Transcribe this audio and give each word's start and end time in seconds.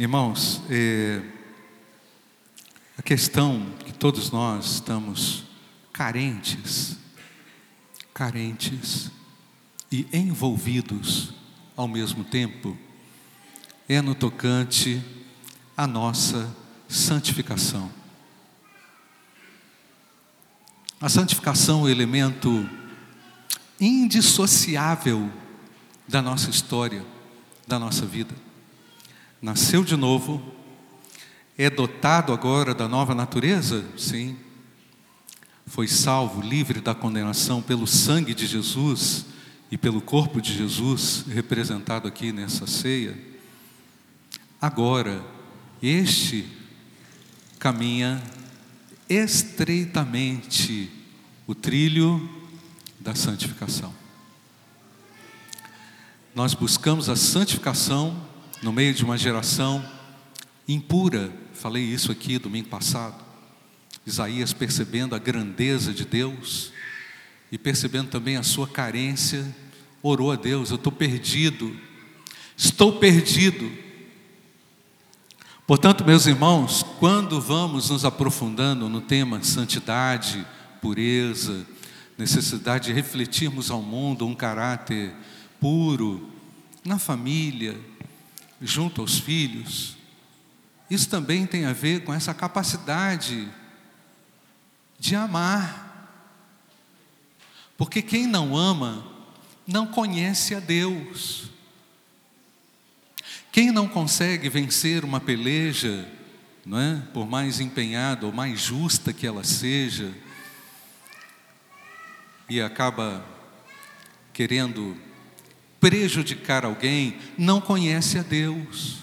Irmãos, 0.00 0.62
é, 0.70 1.20
a 2.96 3.02
questão 3.02 3.66
que 3.84 3.92
todos 3.92 4.30
nós 4.30 4.76
estamos 4.76 5.44
carentes, 5.92 6.96
carentes 8.14 9.10
e 9.92 10.06
envolvidos 10.10 11.34
ao 11.76 11.86
mesmo 11.86 12.24
tempo, 12.24 12.78
é 13.86 14.00
no 14.00 14.14
tocante 14.14 15.04
à 15.76 15.86
nossa 15.86 16.50
santificação. 16.88 17.92
A 20.98 21.10
santificação 21.10 21.80
é 21.80 21.82
o 21.82 21.88
elemento 21.90 22.66
indissociável 23.78 25.30
da 26.08 26.22
nossa 26.22 26.48
história, 26.48 27.04
da 27.68 27.78
nossa 27.78 28.06
vida. 28.06 28.34
Nasceu 29.42 29.82
de 29.82 29.96
novo, 29.96 30.42
é 31.56 31.70
dotado 31.70 32.32
agora 32.32 32.74
da 32.74 32.86
nova 32.86 33.14
natureza? 33.14 33.84
Sim. 33.96 34.36
Foi 35.66 35.88
salvo, 35.88 36.42
livre 36.42 36.80
da 36.80 36.94
condenação 36.94 37.62
pelo 37.62 37.86
sangue 37.86 38.34
de 38.34 38.46
Jesus 38.46 39.24
e 39.70 39.78
pelo 39.78 40.00
corpo 40.00 40.42
de 40.42 40.52
Jesus, 40.52 41.24
representado 41.28 42.06
aqui 42.08 42.32
nessa 42.32 42.66
ceia. 42.66 43.16
Agora, 44.60 45.24
este 45.82 46.46
caminha 47.58 48.22
estreitamente 49.08 50.90
o 51.46 51.54
trilho 51.54 52.28
da 52.98 53.14
santificação. 53.14 53.92
Nós 56.34 56.52
buscamos 56.52 57.08
a 57.08 57.16
santificação 57.16 58.29
no 58.62 58.72
meio 58.72 58.92
de 58.94 59.04
uma 59.04 59.16
geração 59.16 59.84
impura. 60.66 61.32
Falei 61.54 61.82
isso 61.82 62.12
aqui 62.12 62.38
domingo 62.38 62.68
passado. 62.68 63.24
Isaías 64.06 64.52
percebendo 64.52 65.14
a 65.14 65.18
grandeza 65.18 65.92
de 65.92 66.04
Deus 66.04 66.72
e 67.52 67.58
percebendo 67.58 68.08
também 68.08 68.36
a 68.36 68.42
sua 68.42 68.66
carência, 68.66 69.54
orou 70.02 70.32
a 70.32 70.36
Deus: 70.36 70.70
Eu 70.70 70.76
estou 70.76 70.92
perdido, 70.92 71.76
estou 72.56 72.98
perdido. 72.98 73.70
Portanto, 75.66 76.04
meus 76.04 76.26
irmãos, 76.26 76.82
quando 76.98 77.40
vamos 77.40 77.90
nos 77.90 78.04
aprofundando 78.04 78.88
no 78.88 79.00
tema 79.00 79.42
santidade, 79.42 80.44
pureza, 80.80 81.64
necessidade 82.18 82.86
de 82.86 82.92
refletirmos 82.92 83.70
ao 83.70 83.80
mundo 83.80 84.26
um 84.26 84.34
caráter 84.34 85.14
puro, 85.60 86.28
na 86.84 86.98
família, 86.98 87.78
junto 88.60 89.00
aos 89.00 89.18
filhos, 89.18 89.96
isso 90.90 91.08
também 91.08 91.46
tem 91.46 91.64
a 91.64 91.72
ver 91.72 92.04
com 92.04 92.12
essa 92.12 92.34
capacidade 92.34 93.48
de 94.98 95.14
amar. 95.14 95.88
Porque 97.76 98.02
quem 98.02 98.26
não 98.26 98.56
ama, 98.56 99.06
não 99.66 99.86
conhece 99.86 100.54
a 100.54 100.60
Deus. 100.60 101.48
Quem 103.52 103.70
não 103.70 103.88
consegue 103.88 104.48
vencer 104.48 105.04
uma 105.04 105.20
peleja, 105.20 106.06
não 106.66 106.78
é? 106.78 107.02
por 107.12 107.26
mais 107.26 107.60
empenhada 107.60 108.26
ou 108.26 108.32
mais 108.32 108.60
justa 108.60 109.12
que 109.12 109.26
ela 109.26 109.44
seja, 109.44 110.12
e 112.48 112.60
acaba 112.60 113.24
querendo 114.32 114.96
prejudicar 115.80 116.64
alguém, 116.64 117.16
não 117.38 117.60
conhece 117.60 118.18
a 118.18 118.22
Deus. 118.22 118.98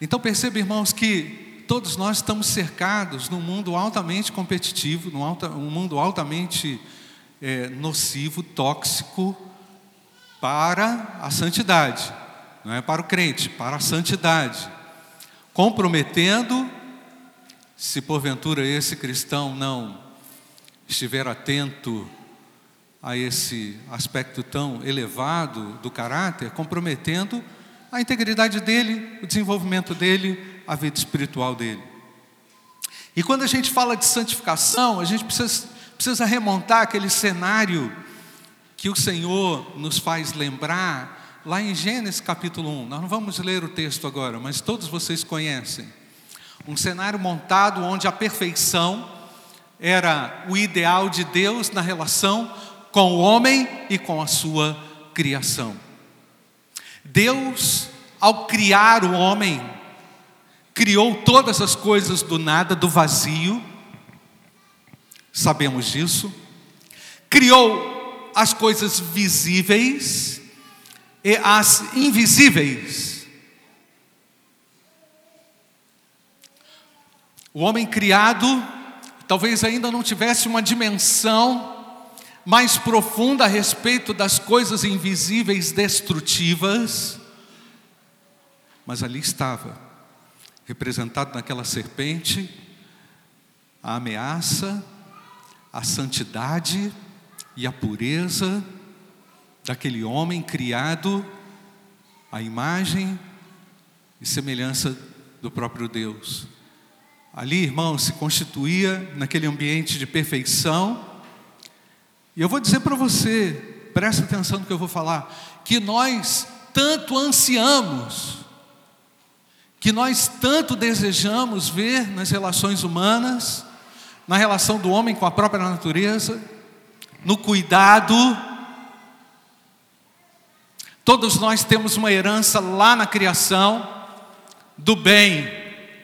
Então 0.00 0.20
perceba, 0.20 0.58
irmãos, 0.58 0.92
que 0.92 1.64
todos 1.66 1.96
nós 1.96 2.18
estamos 2.18 2.46
cercados 2.48 3.30
num 3.30 3.40
mundo 3.40 3.74
altamente 3.74 4.30
competitivo, 4.30 5.10
num 5.10 5.24
alta, 5.24 5.48
um 5.48 5.70
mundo 5.70 5.98
altamente 5.98 6.78
é, 7.40 7.68
nocivo, 7.68 8.42
tóxico 8.42 9.36
para 10.40 11.18
a 11.20 11.30
santidade, 11.30 12.12
não 12.64 12.74
é 12.74 12.82
para 12.82 13.00
o 13.00 13.04
crente, 13.04 13.48
para 13.48 13.76
a 13.76 13.80
santidade, 13.80 14.68
comprometendo, 15.54 16.68
se 17.76 18.02
porventura 18.02 18.66
esse 18.66 18.96
cristão 18.96 19.54
não 19.54 19.98
estiver 20.88 21.26
atento 21.26 22.08
a 23.02 23.16
esse 23.16 23.76
aspecto 23.90 24.42
tão 24.42 24.80
elevado 24.84 25.78
do 25.82 25.90
caráter, 25.90 26.50
comprometendo 26.52 27.42
a 27.90 28.00
integridade 28.00 28.60
dele, 28.60 29.18
o 29.22 29.26
desenvolvimento 29.26 29.94
dele, 29.94 30.62
a 30.66 30.76
vida 30.76 30.96
espiritual 30.96 31.54
dele. 31.54 31.82
E 33.16 33.22
quando 33.22 33.42
a 33.42 33.46
gente 33.46 33.70
fala 33.70 33.96
de 33.96 34.04
santificação, 34.04 35.00
a 35.00 35.04
gente 35.04 35.24
precisa, 35.24 35.68
precisa 35.96 36.24
remontar 36.24 36.82
aquele 36.82 37.10
cenário 37.10 37.92
que 38.76 38.88
o 38.88 38.96
Senhor 38.96 39.76
nos 39.76 39.98
faz 39.98 40.32
lembrar 40.32 41.42
lá 41.44 41.60
em 41.60 41.74
Gênesis 41.74 42.20
capítulo 42.20 42.70
1. 42.82 42.86
Nós 42.86 43.00
não 43.00 43.08
vamos 43.08 43.38
ler 43.38 43.64
o 43.64 43.68
texto 43.68 44.06
agora, 44.06 44.38
mas 44.38 44.60
todos 44.60 44.86
vocês 44.86 45.24
conhecem. 45.24 45.86
Um 46.66 46.76
cenário 46.76 47.18
montado 47.18 47.82
onde 47.82 48.06
a 48.06 48.12
perfeição 48.12 49.10
era 49.78 50.46
o 50.48 50.56
ideal 50.56 51.10
de 51.10 51.24
Deus 51.24 51.70
na 51.70 51.80
relação 51.80 52.50
com 52.92 53.14
o 53.14 53.18
homem 53.18 53.66
e 53.88 53.98
com 53.98 54.20
a 54.20 54.26
sua 54.26 54.78
criação. 55.14 55.74
Deus, 57.02 57.88
ao 58.20 58.46
criar 58.46 59.02
o 59.02 59.12
homem, 59.12 59.60
criou 60.74 61.14
todas 61.22 61.60
as 61.60 61.74
coisas 61.74 62.22
do 62.22 62.38
nada, 62.38 62.76
do 62.76 62.88
vazio, 62.88 63.62
sabemos 65.32 65.86
disso, 65.86 66.32
criou 67.28 68.30
as 68.34 68.52
coisas 68.52 69.00
visíveis 69.00 70.40
e 71.24 71.36
as 71.36 71.94
invisíveis. 71.94 73.26
O 77.54 77.60
homem 77.60 77.86
criado 77.86 78.46
talvez 79.26 79.64
ainda 79.64 79.90
não 79.90 80.02
tivesse 80.02 80.46
uma 80.46 80.62
dimensão 80.62 81.71
mais 82.44 82.76
profunda 82.76 83.44
a 83.44 83.48
respeito 83.48 84.12
das 84.12 84.38
coisas 84.38 84.84
invisíveis 84.84 85.70
destrutivas, 85.70 87.20
mas 88.84 89.02
ali 89.02 89.20
estava, 89.20 89.78
representado 90.66 91.34
naquela 91.34 91.64
serpente, 91.64 92.50
a 93.82 93.96
ameaça, 93.96 94.84
a 95.72 95.82
santidade 95.82 96.92
e 97.56 97.66
a 97.66 97.72
pureza 97.72 98.62
daquele 99.64 100.02
homem 100.02 100.42
criado 100.42 101.24
à 102.30 102.42
imagem 102.42 103.18
e 104.20 104.26
semelhança 104.26 104.96
do 105.40 105.50
próprio 105.50 105.88
Deus. 105.88 106.46
Ali, 107.32 107.62
irmão, 107.62 107.96
se 107.96 108.12
constituía 108.14 109.12
naquele 109.16 109.46
ambiente 109.46 109.98
de 109.98 110.06
perfeição 110.06 111.11
e 112.36 112.40
eu 112.40 112.48
vou 112.48 112.60
dizer 112.60 112.80
para 112.80 112.94
você, 112.94 113.90
presta 113.92 114.24
atenção 114.24 114.58
no 114.58 114.66
que 114.66 114.72
eu 114.72 114.78
vou 114.78 114.88
falar, 114.88 115.32
que 115.64 115.78
nós 115.78 116.46
tanto 116.72 117.16
ansiamos, 117.16 118.38
que 119.78 119.92
nós 119.92 120.28
tanto 120.40 120.74
desejamos 120.74 121.68
ver 121.68 122.08
nas 122.08 122.30
relações 122.30 122.84
humanas, 122.84 123.64
na 124.26 124.36
relação 124.36 124.78
do 124.78 124.90
homem 124.90 125.14
com 125.14 125.26
a 125.26 125.30
própria 125.30 125.62
natureza, 125.62 126.40
no 127.24 127.36
cuidado. 127.36 128.14
Todos 131.04 131.38
nós 131.38 131.64
temos 131.64 131.96
uma 131.96 132.12
herança 132.12 132.60
lá 132.60 132.96
na 132.96 133.06
criação, 133.06 133.86
do 134.78 134.96
bem, 134.96 135.50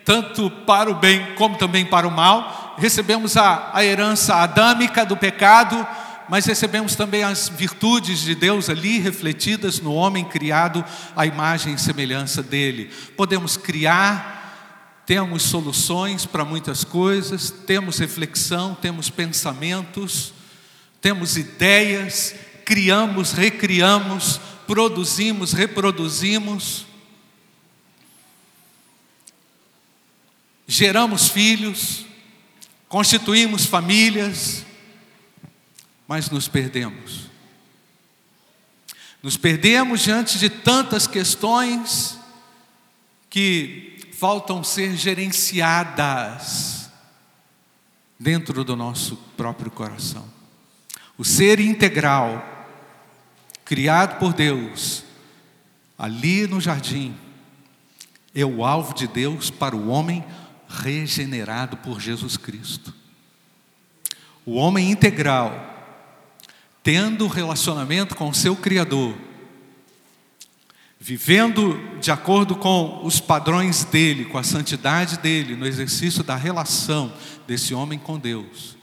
tanto 0.04 0.50
para 0.50 0.90
o 0.90 0.94
bem 0.94 1.34
como 1.36 1.56
também 1.56 1.84
para 1.86 2.06
o 2.06 2.10
mal. 2.10 2.74
Recebemos 2.78 3.36
a, 3.36 3.70
a 3.72 3.84
herança 3.84 4.36
adâmica 4.36 5.06
do 5.06 5.16
pecado, 5.16 5.86
mas 6.28 6.44
recebemos 6.44 6.94
também 6.94 7.22
as 7.22 7.48
virtudes 7.48 8.20
de 8.20 8.34
Deus 8.34 8.68
ali 8.68 8.98
refletidas 8.98 9.80
no 9.80 9.94
homem 9.94 10.24
criado 10.24 10.84
à 11.16 11.24
imagem 11.24 11.74
e 11.74 11.78
semelhança 11.78 12.42
dele. 12.42 12.90
Podemos 13.16 13.56
criar, 13.56 15.02
temos 15.06 15.44
soluções 15.44 16.26
para 16.26 16.44
muitas 16.44 16.84
coisas, 16.84 17.50
temos 17.50 17.98
reflexão, 17.98 18.74
temos 18.74 19.08
pensamentos, 19.08 20.34
temos 21.00 21.38
ideias, 21.38 22.34
criamos, 22.64 23.32
recriamos, 23.32 24.38
produzimos, 24.66 25.54
reproduzimos. 25.54 26.86
Geramos 30.66 31.30
filhos, 31.30 32.04
constituímos 32.86 33.64
famílias, 33.64 34.66
mas 36.08 36.30
nos 36.30 36.48
perdemos. 36.48 37.28
Nos 39.22 39.36
perdemos 39.36 40.00
diante 40.00 40.38
de 40.38 40.48
tantas 40.48 41.06
questões 41.06 42.18
que 43.28 44.10
faltam 44.14 44.64
ser 44.64 44.96
gerenciadas 44.96 46.90
dentro 48.18 48.64
do 48.64 48.74
nosso 48.74 49.16
próprio 49.36 49.70
coração. 49.70 50.24
O 51.16 51.24
ser 51.24 51.60
integral, 51.60 52.66
criado 53.64 54.18
por 54.18 54.32
Deus, 54.32 55.04
ali 55.98 56.46
no 56.46 56.60
jardim, 56.60 57.14
é 58.34 58.44
o 58.44 58.64
alvo 58.64 58.94
de 58.94 59.06
Deus 59.06 59.50
para 59.50 59.76
o 59.76 59.88
homem 59.88 60.24
regenerado 60.68 61.76
por 61.78 62.00
Jesus 62.00 62.36
Cristo. 62.36 62.94
O 64.46 64.54
homem 64.54 64.90
integral, 64.90 65.77
tendo 66.88 67.26
relacionamento 67.26 68.16
com 68.16 68.30
o 68.30 68.34
seu 68.34 68.56
Criador, 68.56 69.14
vivendo 70.98 71.78
de 72.00 72.10
acordo 72.10 72.56
com 72.56 73.04
os 73.04 73.20
padrões 73.20 73.84
dele, 73.84 74.24
com 74.24 74.38
a 74.38 74.42
santidade 74.42 75.18
dele, 75.18 75.54
no 75.54 75.66
exercício 75.66 76.24
da 76.24 76.34
relação 76.34 77.12
desse 77.46 77.74
homem 77.74 77.98
com 77.98 78.18
Deus, 78.18 78.74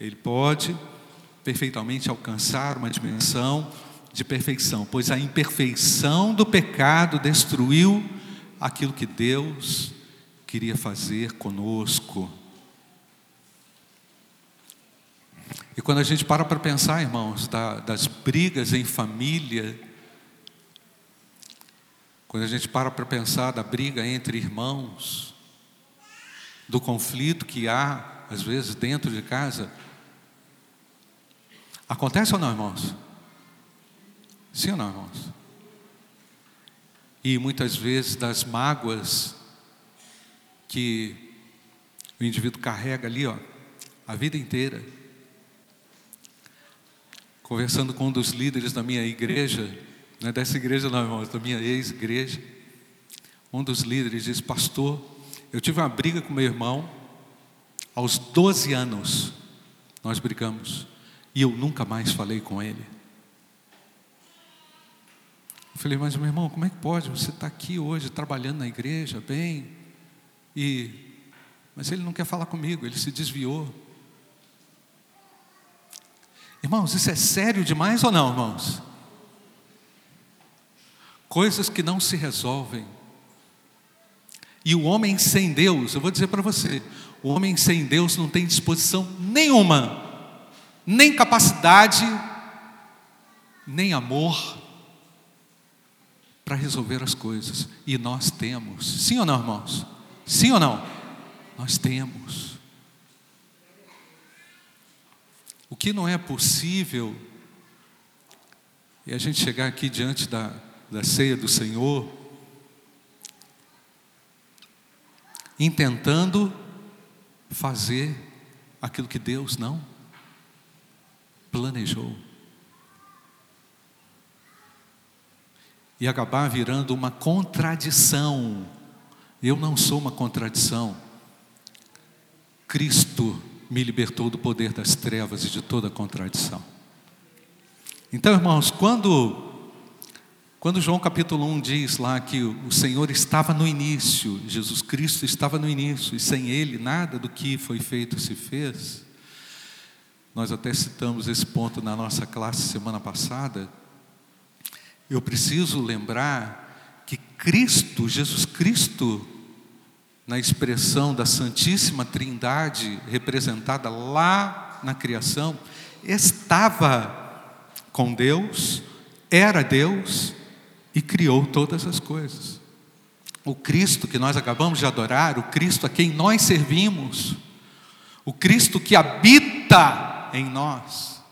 ele 0.00 0.16
pode 0.16 0.76
perfeitamente 1.44 2.10
alcançar 2.10 2.78
uma 2.78 2.90
dimensão 2.90 3.70
de 4.12 4.24
perfeição, 4.24 4.84
pois 4.84 5.12
a 5.12 5.16
imperfeição 5.16 6.34
do 6.34 6.44
pecado 6.44 7.20
destruiu 7.20 8.04
aquilo 8.60 8.92
que 8.92 9.06
Deus 9.06 9.92
queria 10.48 10.76
fazer 10.76 11.34
conosco. 11.34 12.28
E 15.76 15.82
quando 15.82 15.98
a 15.98 16.02
gente 16.02 16.24
para 16.24 16.44
para 16.44 16.58
pensar, 16.58 17.02
irmãos, 17.02 17.46
da, 17.48 17.80
das 17.80 18.06
brigas 18.06 18.72
em 18.72 18.84
família, 18.84 19.78
quando 22.26 22.44
a 22.44 22.46
gente 22.46 22.68
para 22.68 22.90
para 22.90 23.04
pensar 23.04 23.50
da 23.50 23.62
briga 23.62 24.06
entre 24.06 24.38
irmãos, 24.38 25.34
do 26.66 26.80
conflito 26.80 27.44
que 27.44 27.68
há, 27.68 28.24
às 28.30 28.42
vezes, 28.42 28.74
dentro 28.74 29.10
de 29.10 29.22
casa, 29.22 29.70
acontece 31.88 32.32
ou 32.32 32.40
não, 32.40 32.50
irmãos? 32.50 32.94
Sim 34.52 34.70
ou 34.70 34.76
não, 34.76 34.88
irmãos? 34.88 35.30
E 37.22 37.38
muitas 37.38 37.76
vezes 37.76 38.16
das 38.16 38.44
mágoas 38.44 39.34
que 40.68 41.34
o 42.18 42.24
indivíduo 42.24 42.60
carrega 42.60 43.06
ali, 43.06 43.26
ó, 43.26 43.36
a 44.06 44.14
vida 44.14 44.36
inteira 44.36 44.82
conversando 47.46 47.94
com 47.94 48.08
um 48.08 48.10
dos 48.10 48.30
líderes 48.30 48.72
da 48.72 48.82
minha 48.82 49.04
igreja, 49.04 49.72
não 50.20 50.30
é 50.30 50.32
dessa 50.32 50.56
igreja 50.56 50.90
não, 50.90 51.00
irmãos, 51.00 51.28
da 51.28 51.38
minha 51.38 51.60
ex-igreja, 51.60 52.42
um 53.52 53.62
dos 53.62 53.82
líderes 53.82 54.24
disse, 54.24 54.42
pastor, 54.42 55.00
eu 55.52 55.60
tive 55.60 55.80
uma 55.80 55.88
briga 55.88 56.20
com 56.20 56.34
meu 56.34 56.44
irmão, 56.44 56.90
aos 57.94 58.18
12 58.18 58.72
anos 58.72 59.32
nós 60.02 60.18
brigamos, 60.18 60.88
e 61.32 61.42
eu 61.42 61.50
nunca 61.50 61.84
mais 61.84 62.10
falei 62.10 62.40
com 62.40 62.60
ele. 62.60 62.84
Eu 65.72 65.80
falei, 65.80 65.96
mas 65.96 66.16
meu 66.16 66.26
irmão, 66.26 66.50
como 66.50 66.64
é 66.64 66.68
que 66.68 66.76
pode? 66.78 67.08
Você 67.10 67.30
está 67.30 67.46
aqui 67.46 67.78
hoje 67.78 68.10
trabalhando 68.10 68.58
na 68.58 68.66
igreja, 68.66 69.22
bem, 69.24 69.68
e 70.56 70.90
mas 71.76 71.92
ele 71.92 72.02
não 72.02 72.12
quer 72.12 72.24
falar 72.24 72.46
comigo, 72.46 72.84
ele 72.84 72.98
se 72.98 73.12
desviou. 73.12 73.72
Irmãos, 76.66 76.94
isso 76.94 77.08
é 77.08 77.14
sério 77.14 77.64
demais 77.64 78.02
ou 78.02 78.10
não, 78.10 78.30
irmãos? 78.30 78.82
Coisas 81.28 81.68
que 81.68 81.80
não 81.80 82.00
se 82.00 82.16
resolvem. 82.16 82.84
E 84.64 84.74
o 84.74 84.82
homem 84.82 85.16
sem 85.16 85.52
Deus, 85.52 85.94
eu 85.94 86.00
vou 86.00 86.10
dizer 86.10 86.26
para 86.26 86.42
você, 86.42 86.82
o 87.22 87.28
homem 87.28 87.56
sem 87.56 87.86
Deus 87.86 88.16
não 88.16 88.28
tem 88.28 88.44
disposição 88.44 89.08
nenhuma, 89.20 90.02
nem 90.84 91.14
capacidade, 91.14 92.04
nem 93.64 93.92
amor 93.92 94.58
para 96.44 96.56
resolver 96.56 97.00
as 97.00 97.14
coisas. 97.14 97.68
E 97.86 97.96
nós 97.96 98.28
temos. 98.28 99.04
Sim 99.04 99.20
ou 99.20 99.24
não, 99.24 99.38
irmãos? 99.38 99.86
Sim 100.26 100.50
ou 100.50 100.58
não? 100.58 100.84
Nós 101.56 101.78
temos. 101.78 102.56
O 105.68 105.75
que 105.86 105.92
não 105.92 106.08
é 106.08 106.18
possível 106.18 107.14
é 109.06 109.14
a 109.14 109.18
gente 109.18 109.40
chegar 109.40 109.68
aqui 109.68 109.88
diante 109.88 110.28
da, 110.28 110.52
da 110.90 111.04
ceia 111.04 111.36
do 111.36 111.46
Senhor, 111.46 112.12
intentando 115.60 116.52
fazer 117.50 118.16
aquilo 118.82 119.06
que 119.06 119.16
Deus 119.16 119.56
não 119.56 119.80
planejou. 121.52 122.18
E 126.00 126.08
acabar 126.08 126.48
virando 126.48 126.92
uma 126.94 127.12
contradição. 127.12 128.66
Eu 129.40 129.54
não 129.54 129.76
sou 129.76 130.00
uma 130.00 130.10
contradição. 130.10 130.96
Cristo 132.66 133.40
me 133.70 133.82
libertou 133.82 134.30
do 134.30 134.38
poder 134.38 134.72
das 134.72 134.94
trevas 134.94 135.44
e 135.44 135.50
de 135.50 135.62
toda 135.62 135.90
contradição. 135.90 136.62
Então, 138.12 138.32
irmãos, 138.32 138.70
quando 138.70 139.44
quando 140.58 140.80
João 140.80 140.98
capítulo 140.98 141.44
1 141.46 141.60
diz 141.60 141.98
lá 141.98 142.18
que 142.18 142.42
o 142.42 142.72
Senhor 142.72 143.08
estava 143.10 143.54
no 143.54 143.68
início, 143.68 144.40
Jesus 144.48 144.82
Cristo 144.82 145.24
estava 145.24 145.60
no 145.60 145.68
início, 145.68 146.16
e 146.16 146.18
sem 146.18 146.48
Ele 146.48 146.76
nada 146.76 147.20
do 147.20 147.28
que 147.28 147.56
foi 147.56 147.78
feito 147.78 148.18
se 148.18 148.34
fez, 148.34 149.04
nós 150.34 150.50
até 150.50 150.74
citamos 150.74 151.28
esse 151.28 151.46
ponto 151.46 151.80
na 151.80 151.94
nossa 151.94 152.26
classe 152.26 152.62
semana 152.62 152.98
passada. 152.98 153.68
Eu 155.08 155.22
preciso 155.22 155.80
lembrar 155.80 157.04
que 157.06 157.16
Cristo, 157.16 158.08
Jesus 158.08 158.44
Cristo, 158.44 159.24
na 160.26 160.38
expressão 160.38 161.14
da 161.14 161.24
Santíssima 161.24 162.04
Trindade 162.04 163.00
representada 163.08 163.88
lá 163.88 164.80
na 164.82 164.92
criação, 164.92 165.56
estava 166.02 167.24
com 167.92 168.12
Deus, 168.12 168.82
era 169.30 169.62
Deus 169.62 170.34
e 170.94 171.00
criou 171.00 171.46
todas 171.46 171.86
as 171.86 172.00
coisas. 172.00 172.60
O 173.44 173.54
Cristo 173.54 174.08
que 174.08 174.18
nós 174.18 174.36
acabamos 174.36 174.80
de 174.80 174.86
adorar, 174.86 175.38
o 175.38 175.44
Cristo 175.44 175.86
a 175.86 175.88
quem 175.88 176.10
nós 176.10 176.42
servimos, 176.42 177.36
o 178.24 178.32
Cristo 178.32 178.80
que 178.80 178.96
habita 178.96 180.28
em 180.32 180.44
nós, 180.44 181.22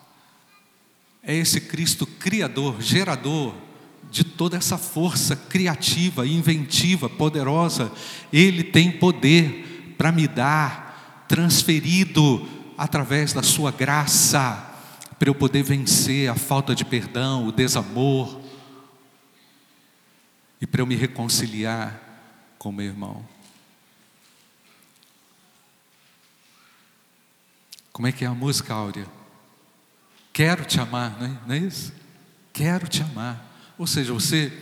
é 1.21 1.35
esse 1.35 1.61
Cristo 1.63 2.07
criador, 2.07 2.81
gerador, 2.81 3.55
de 4.15 4.23
toda 4.23 4.57
essa 4.57 4.79
força 4.79 5.35
criativa, 5.35 6.25
inventiva, 6.25 7.09
poderosa. 7.09 7.91
Ele 8.33 8.63
tem 8.63 8.93
poder 8.93 9.97
para 9.99 10.13
me 10.13 10.29
dar, 10.29 11.25
transferido 11.29 12.49
através 12.79 13.33
da 13.33 13.43
Sua 13.43 13.73
graça, 13.73 14.71
para 15.19 15.29
eu 15.29 15.35
poder 15.35 15.65
vencer 15.65 16.31
a 16.31 16.37
falta 16.37 16.77
de 16.77 16.85
perdão, 16.85 17.49
o 17.49 17.51
desamor, 17.51 18.41
e 20.61 20.67
para 20.67 20.81
eu 20.81 20.87
me 20.87 20.95
reconciliar 20.95 22.01
com 22.57 22.71
meu 22.71 22.87
irmão. 22.87 23.27
Como 27.93 28.07
é 28.07 28.13
que 28.13 28.25
é 28.25 28.29
a 28.29 28.35
música, 28.35 28.75
Áurea? 28.75 29.09
Quero 30.33 30.65
te 30.65 30.79
amar, 30.79 31.19
não 31.19 31.27
é, 31.27 31.39
não 31.49 31.55
é 31.57 31.59
isso? 31.59 31.93
Quero 32.53 32.87
te 32.87 33.03
amar. 33.03 33.54
Ou 33.79 33.87
seja, 33.87 34.13
você 34.13 34.53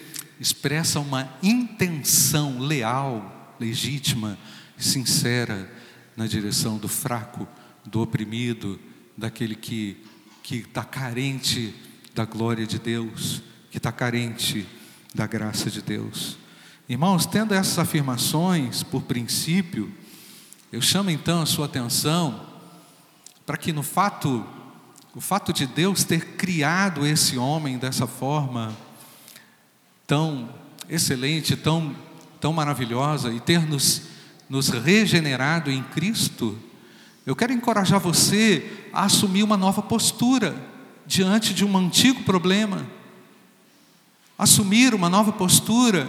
expressa 0.41 1.01
uma 1.01 1.33
intenção 1.43 2.59
leal, 2.59 3.55
legítima, 3.61 4.39
sincera 4.77 5.71
na 6.17 6.27
direção 6.27 6.79
do 6.79 6.89
fraco, 6.89 7.47
do 7.85 8.01
oprimido, 8.01 8.79
daquele 9.17 9.55
que 9.55 9.97
que 10.43 10.57
está 10.57 10.83
carente 10.83 11.75
da 12.15 12.25
glória 12.25 12.67
de 12.67 12.79
Deus, 12.79 13.41
que 13.71 13.79
está 13.79 13.93
carente 13.93 14.67
da 15.15 15.27
graça 15.27 15.71
de 15.71 15.81
Deus. 15.81 16.37
Irmãos, 16.89 17.25
tendo 17.25 17.55
essas 17.55 17.79
afirmações 17.79 18.83
por 18.83 19.03
princípio, 19.03 19.93
eu 20.73 20.83
chamo 20.83 21.11
então 21.11 21.41
a 21.41 21.47
sua 21.47 21.67
atenção 21.67 22.49
para 23.47 23.57
que 23.57 23.73
no 23.73 23.83
fato, 23.83 24.45
o 25.15 25.21
fato 25.21 25.53
de 25.53 25.67
Deus 25.67 26.05
ter 26.05 26.37
criado 26.37 27.07
esse 27.07 27.39
homem 27.39 27.79
dessa 27.79 28.07
forma, 28.07 28.77
tão 30.07 30.49
excelente, 30.89 31.57
tão, 31.57 31.95
tão 32.41 32.53
maravilhosa 32.53 33.33
e 33.33 33.41
ter 33.41 33.67
nos, 33.67 34.03
nos 34.49 34.69
regenerado 34.69 35.71
em 35.71 35.83
Cristo, 35.83 36.59
eu 37.25 37.37
quero 37.37 37.53
encorajar 37.53 38.01
você 38.01 38.89
a 38.93 39.05
assumir 39.05 39.43
uma 39.43 39.57
nova 39.57 39.81
postura 39.81 40.55
diante 41.07 41.55
de 41.55 41.65
um 41.65 41.77
antigo 41.77 42.23
problema. 42.25 42.87
Assumir 44.37 44.95
uma 44.95 45.09
nova 45.09 45.33
postura 45.33 46.09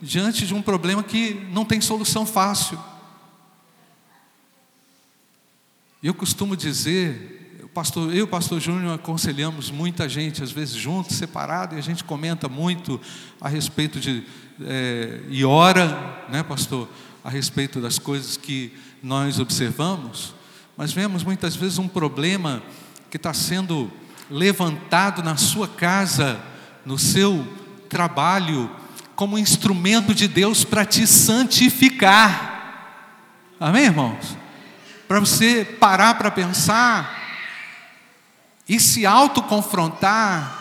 diante 0.00 0.46
de 0.46 0.54
um 0.54 0.62
problema 0.62 1.02
que 1.02 1.34
não 1.52 1.64
tem 1.64 1.80
solução 1.80 2.26
fácil. 2.26 2.78
Eu 6.02 6.14
costumo 6.14 6.56
dizer, 6.56 7.37
pastor, 7.78 8.10
eu 8.10 8.16
e 8.16 8.22
o 8.22 8.26
pastor 8.26 8.58
Júnior 8.58 8.96
aconselhamos 8.96 9.70
muita 9.70 10.08
gente, 10.08 10.42
às 10.42 10.50
vezes 10.50 10.74
juntos, 10.74 11.16
separado, 11.16 11.76
e 11.76 11.78
a 11.78 11.80
gente 11.80 12.02
comenta 12.02 12.48
muito 12.48 13.00
a 13.40 13.48
respeito 13.48 14.00
de, 14.00 14.24
é, 14.66 15.20
e 15.28 15.44
ora, 15.44 16.26
né, 16.28 16.42
pastor, 16.42 16.88
a 17.22 17.30
respeito 17.30 17.80
das 17.80 17.96
coisas 17.96 18.36
que 18.36 18.72
nós 19.00 19.38
observamos, 19.38 20.34
mas 20.76 20.90
vemos 20.92 21.22
muitas 21.22 21.54
vezes 21.54 21.78
um 21.78 21.86
problema 21.86 22.60
que 23.12 23.16
está 23.16 23.32
sendo 23.32 23.88
levantado 24.28 25.22
na 25.22 25.36
sua 25.36 25.68
casa, 25.68 26.36
no 26.84 26.98
seu 26.98 27.46
trabalho, 27.88 28.68
como 29.14 29.38
instrumento 29.38 30.12
de 30.12 30.26
Deus 30.26 30.64
para 30.64 30.84
te 30.84 31.06
santificar. 31.06 32.56
Amém, 33.60 33.84
irmãos? 33.84 34.36
Para 35.06 35.20
você 35.20 35.64
parar 35.64 36.18
para 36.18 36.28
pensar 36.32 37.17
e 38.68 38.78
se 38.78 39.06
autoconfrontar 39.06 40.56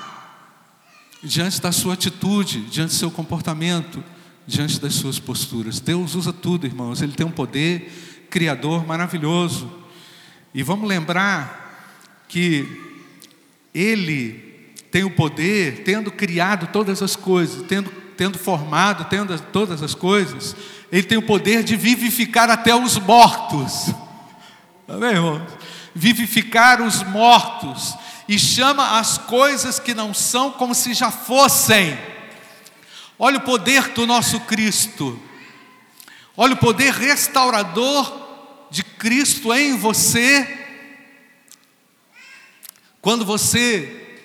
diante 1.22 1.62
da 1.62 1.72
sua 1.72 1.94
atitude, 1.96 2.62
diante 2.62 2.90
do 2.90 2.96
seu 2.96 3.12
comportamento, 3.12 4.04
diante 4.46 4.80
das 4.80 4.94
suas 4.96 5.20
posturas. 5.20 5.80
Deus 5.80 6.16
usa 6.16 6.32
tudo, 6.32 6.66
irmãos. 6.66 7.02
Ele 7.02 7.12
tem 7.12 7.26
um 7.26 7.32
poder 7.32 8.28
criador 8.30 8.86
maravilhoso. 8.86 9.70
E 10.54 10.64
vamos 10.64 10.88
lembrar 10.88 12.24
que 12.28 12.66
Ele 13.74 14.74
tem 14.90 15.04
o 15.04 15.12
poder, 15.12 15.84
tendo 15.84 16.12
criado 16.12 16.68
todas 16.72 17.02
as 17.02 17.16
coisas, 17.16 17.64
tendo 17.68 17.92
tendo 18.18 18.38
formado, 18.40 19.06
tendo 19.06 19.40
todas 19.40 19.84
as 19.84 19.94
coisas, 19.94 20.56
Ele 20.92 21.04
tem 21.04 21.18
o 21.18 21.22
poder 21.22 21.64
de 21.64 21.78
vivificar 21.78 22.50
até 22.50 22.76
os 22.76 22.98
mortos. 22.98 23.94
Amém, 24.88 25.12
irmãos? 25.12 25.57
Vivificar 25.98 26.80
os 26.80 27.02
mortos 27.02 27.96
e 28.28 28.38
chama 28.38 29.00
as 29.00 29.18
coisas 29.18 29.80
que 29.80 29.96
não 29.96 30.14
são 30.14 30.52
como 30.52 30.76
se 30.76 30.94
já 30.94 31.10
fossem. 31.10 31.98
Olha 33.18 33.38
o 33.38 33.42
poder 33.42 33.90
do 33.94 34.06
nosso 34.06 34.40
Cristo. 34.42 35.20
Olha 36.36 36.54
o 36.54 36.58
poder 36.58 36.94
restaurador 36.94 38.28
de 38.70 38.84
Cristo 38.84 39.52
em 39.52 39.76
você. 39.76 40.66
Quando 43.02 43.26
você 43.26 44.20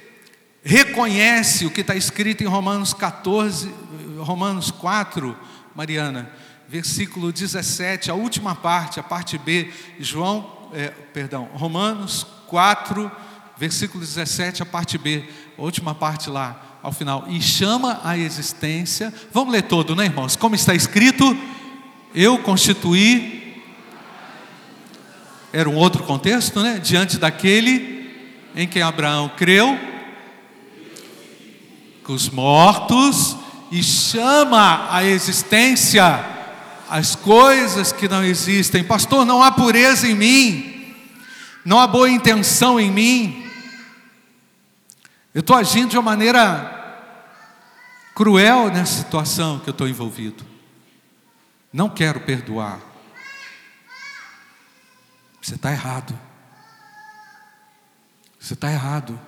reconhece 0.62 1.64
o 1.64 1.70
que 1.70 1.80
está 1.80 1.96
escrito 1.96 2.42
em 2.42 2.46
Romanos 2.46 2.92
14, 2.92 3.74
Romanos 4.18 4.70
4, 4.70 5.34
Mariana, 5.74 6.30
versículo 6.68 7.32
17, 7.32 8.10
a 8.10 8.14
última 8.14 8.54
parte, 8.54 9.00
a 9.00 9.02
parte 9.02 9.38
B, 9.38 9.72
João, 9.98 10.61
é, 10.72 10.88
perdão, 11.12 11.48
Romanos 11.52 12.26
4, 12.46 13.10
versículo 13.56 14.00
17, 14.00 14.62
a 14.62 14.66
parte 14.66 14.98
B, 14.98 15.24
a 15.56 15.62
última 15.62 15.94
parte 15.94 16.28
lá, 16.28 16.78
ao 16.82 16.92
final, 16.92 17.26
e 17.28 17.40
chama 17.40 18.00
a 18.02 18.18
existência, 18.18 19.12
vamos 19.32 19.52
ler 19.52 19.62
todo, 19.62 19.94
né, 19.94 20.06
irmãos? 20.06 20.34
Como 20.34 20.54
está 20.54 20.74
escrito, 20.74 21.36
eu 22.14 22.38
constituí, 22.38 23.62
era 25.52 25.68
um 25.68 25.76
outro 25.76 26.02
contexto, 26.04 26.60
né? 26.60 26.80
Diante 26.82 27.18
daquele 27.18 28.10
em 28.56 28.66
quem 28.66 28.82
Abraão 28.82 29.30
creu, 29.36 29.78
que 32.04 32.10
os 32.10 32.28
mortos 32.28 33.36
e 33.70 33.82
chama 33.82 34.88
à 34.90 35.04
existência 35.04 36.31
as 36.92 37.16
coisas 37.16 37.90
que 37.90 38.06
não 38.06 38.22
existem. 38.22 38.84
Pastor, 38.84 39.24
não 39.24 39.42
há 39.42 39.50
pureza 39.50 40.06
em 40.06 40.14
mim, 40.14 40.94
não 41.64 41.80
há 41.80 41.86
boa 41.86 42.10
intenção 42.10 42.78
em 42.78 42.90
mim. 42.90 43.50
Eu 45.34 45.40
estou 45.40 45.56
agindo 45.56 45.88
de 45.88 45.96
uma 45.96 46.02
maneira 46.02 47.08
cruel 48.14 48.68
nessa 48.68 48.98
situação 48.98 49.58
que 49.58 49.70
eu 49.70 49.72
estou 49.72 49.88
envolvido. 49.88 50.44
Não 51.72 51.88
quero 51.88 52.20
perdoar. 52.20 52.78
Você 55.40 55.54
está 55.54 55.72
errado. 55.72 56.18
Você 58.38 58.52
está 58.52 58.70
errado. 58.70 59.18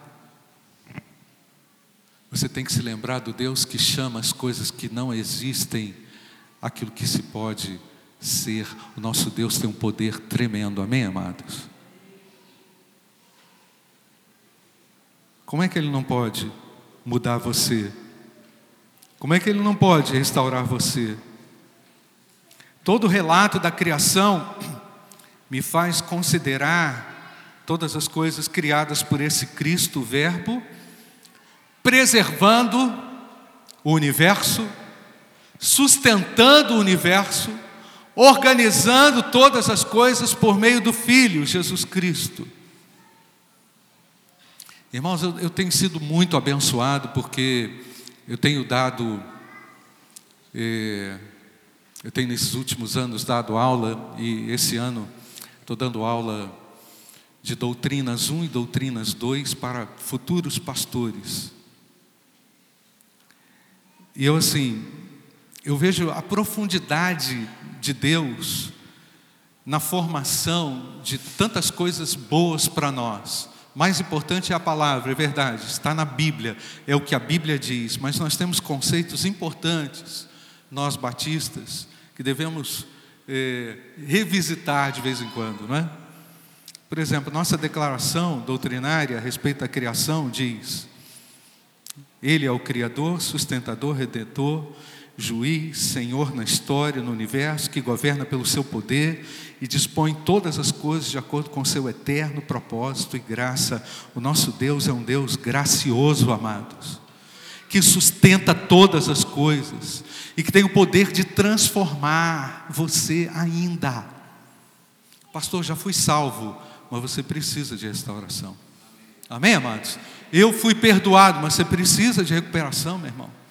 Você 2.31 2.47
tem 2.47 2.63
que 2.63 2.73
se 2.75 2.83
lembrar 2.83 3.21
do 3.21 3.33
Deus 3.33 3.65
que 3.65 3.79
chama 3.79 4.21
as 4.21 4.35
coisas 4.35 4.71
que 4.71 4.93
não 4.93 5.15
existem 5.15 6.04
aquilo 6.65 6.91
que 6.91 7.07
se 7.07 7.25
pode 7.25 7.79
ser. 8.19 8.67
O 8.97 9.01
nosso 9.01 9.29
Deus 9.29 9.59
tem 9.59 9.69
um 9.69 9.73
poder 9.73 10.19
tremendo, 10.19 10.81
amém, 10.81 11.05
amados? 11.05 11.69
Como 15.45 15.63
é 15.63 15.69
que 15.69 15.79
Ele 15.79 15.91
não 15.91 16.03
pode 16.03 16.51
mudar 17.05 17.37
você? 17.37 17.93
Como 19.19 19.35
é 19.35 19.39
que 19.39 19.51
Ele 19.51 19.63
não 19.63 19.75
pode 19.75 20.15
restaurar 20.15 20.65
você? 20.65 21.19
Todo 22.83 23.05
o 23.05 23.11
relato 23.11 23.59
da 23.59 23.71
criação 23.71 24.57
me 25.51 25.61
faz 25.61 26.01
considerar 26.01 27.63
todas 27.67 27.95
as 27.95 28.09
coisas 28.09 28.49
criadas 28.49 29.03
por 29.03 29.21
esse 29.21 29.49
Cristo, 29.49 30.01
Verbo, 30.01 30.63
preservando 31.83 32.79
o 33.83 33.93
universo, 33.93 34.67
sustentando 35.65 36.75
o 36.75 36.79
universo, 36.79 37.51
organizando 38.15 39.23
todas 39.23 39.71
as 39.71 39.83
coisas 39.83 40.35
por 40.35 40.59
meio 40.59 40.79
do 40.79 40.93
Filho, 40.93 41.47
Jesus 41.47 41.87
Cristo. 41.87 42.47
Irmãos, 44.93 45.23
eu, 45.23 45.39
eu 45.39 45.49
tenho 45.49 45.73
sido 45.73 45.99
muito 45.99 46.37
abençoado 46.37 47.09
porque 47.09 47.81
eu 48.29 48.37
tenho 48.37 48.63
dado, 48.63 49.23
eh, 50.55 51.19
eu 52.05 52.13
tenho 52.13 52.29
nesses 52.29 52.53
últimos 52.53 52.99
anos 52.99 53.25
dado 53.25 53.57
aula 53.57 54.15
e 54.19 54.51
esse 54.51 54.77
ano 54.77 55.09
estou 55.63 55.75
dando 55.75 56.05
aula 56.05 56.55
de 57.43 57.55
doutrinas 57.55 58.29
1 58.29 58.45
e 58.45 58.49
doutrinas 58.49 59.15
2 59.15 59.55
para 59.55 59.87
futuros 59.97 60.59
pastores. 60.59 61.51
E 64.15 64.27
eu 64.27 64.37
assim, 64.37 64.85
eu 65.65 65.79
vejo 65.79 66.11
a 66.11 66.21
profundidade 66.21 67.49
de 67.81 67.95
Deus 67.95 68.71
na 69.65 69.81
formação 69.81 71.01
de 71.03 71.17
tantas 71.17 71.71
coisas 71.71 72.15
boas 72.15 72.69
para 72.69 72.93
nós. 72.93 73.49
Mais 73.75 73.99
importante 73.99 74.53
é 74.53 74.57
a 74.57 74.61
palavra, 74.61 75.11
é 75.11 75.15
verdade, 75.15 75.65
está 75.65 75.95
na 75.95 76.05
Bíblia, 76.05 76.57
é 76.87 76.95
o 76.95 77.01
que 77.01 77.15
a 77.15 77.19
Bíblia 77.19 77.59
diz, 77.59 77.97
mas 77.97 78.19
nós 78.19 78.37
temos 78.37 78.61
conceitos 78.61 79.25
importantes, 79.25 80.29
nós 80.71 80.97
batistas, 80.97 81.89
que 82.15 82.23
devemos 82.23 82.87
é, 83.27 83.79
revisitar 84.07 84.93
de 84.93 85.01
vez 85.01 85.21
em 85.21 85.29
quando, 85.31 85.67
não 85.67 85.77
é? 85.77 85.89
Por 86.89 86.99
exemplo, 86.99 87.33
nossa 87.33 87.57
declaração 87.57 88.39
doutrinária 88.41 89.17
a 89.17 89.21
respeito 89.21 89.61
da 89.61 89.69
criação 89.69 90.29
diz: 90.29 90.87
ele 92.23 92.47
é 92.47 92.51
o 92.51 92.61
Criador, 92.61 93.21
sustentador, 93.21 93.97
redentor, 93.97 94.73
juiz, 95.17 95.79
Senhor 95.79 96.35
na 96.35 96.43
história, 96.43 97.03
no 97.03 97.13
universo, 97.13 97.71
que 97.71 97.81
governa 97.81 98.25
pelo 98.25 98.45
seu 98.45 98.65
poder 98.65 99.25
e 99.61 99.69
dispõe 99.69 100.13
todas 100.13 100.59
as 100.59 100.73
coisas 100.73 101.11
de 101.11 101.19
acordo 101.19 101.51
com 101.51 101.65
seu 101.65 101.89
eterno 101.89 102.43
propósito 102.43 103.17
e 103.17 103.21
graça. 103.21 103.85
O 104.15 104.21
nosso 104.21 104.53
Deus 104.53 104.89
é 104.89 104.93
um 104.93 105.03
Deus 105.03 105.37
gracioso, 105.37 106.33
amados, 106.33 107.01
que 107.69 107.81
sustenta 107.81 108.55
todas 108.55 109.09
as 109.09 109.25
coisas 109.25 110.05
e 110.37 110.43
que 110.43 110.53
tem 110.53 110.65
o 110.65 110.73
poder 110.73 111.13
de 111.13 111.25
transformar 111.25 112.67
você 112.71 113.31
ainda. 113.35 114.05
Pastor, 115.33 115.65
já 115.65 115.77
fui 115.77 115.93
salvo, 115.93 116.57
mas 116.91 117.01
você 117.01 117.23
precisa 117.23 117.77
de 117.77 117.87
restauração. 117.87 118.57
Amém, 119.29 119.55
amados? 119.55 119.99
Eu 120.33 120.53
fui 120.53 120.75
perdoado, 120.75 121.41
mas 121.41 121.55
você 121.55 121.65
precisa 121.65 122.25
de 122.25 122.35
recuperação, 122.35 122.99
meu 122.99 123.09
irmão. 123.09 123.44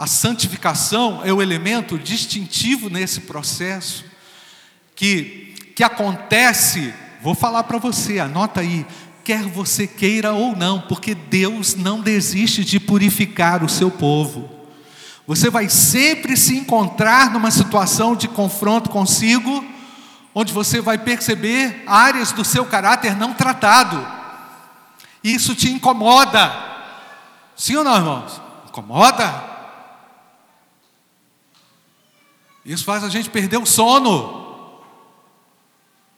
A 0.00 0.06
santificação 0.06 1.20
é 1.22 1.30
o 1.30 1.42
elemento 1.42 1.98
distintivo 1.98 2.88
nesse 2.88 3.20
processo 3.20 4.02
que, 4.96 5.54
que 5.76 5.84
acontece, 5.84 6.94
vou 7.20 7.34
falar 7.34 7.64
para 7.64 7.76
você, 7.76 8.18
anota 8.18 8.62
aí, 8.62 8.86
quer 9.22 9.42
você 9.42 9.86
queira 9.86 10.32
ou 10.32 10.56
não, 10.56 10.80
porque 10.80 11.14
Deus 11.14 11.74
não 11.74 12.00
desiste 12.00 12.64
de 12.64 12.80
purificar 12.80 13.62
o 13.62 13.68
seu 13.68 13.90
povo. 13.90 14.48
Você 15.26 15.50
vai 15.50 15.68
sempre 15.68 16.34
se 16.34 16.56
encontrar 16.56 17.30
numa 17.30 17.50
situação 17.50 18.16
de 18.16 18.26
confronto 18.26 18.88
consigo, 18.88 19.62
onde 20.34 20.50
você 20.50 20.80
vai 20.80 20.96
perceber 20.96 21.84
áreas 21.86 22.32
do 22.32 22.42
seu 22.42 22.64
caráter 22.64 23.14
não 23.14 23.34
tratado. 23.34 24.02
Isso 25.22 25.54
te 25.54 25.70
incomoda. 25.70 26.50
Sim 27.54 27.76
ou 27.76 27.84
não, 27.84 27.96
irmãos? 27.96 28.40
Incomoda? 28.66 29.49
Isso 32.64 32.84
faz 32.84 33.02
a 33.02 33.08
gente 33.08 33.30
perder 33.30 33.58
o 33.58 33.66
sono, 33.66 34.82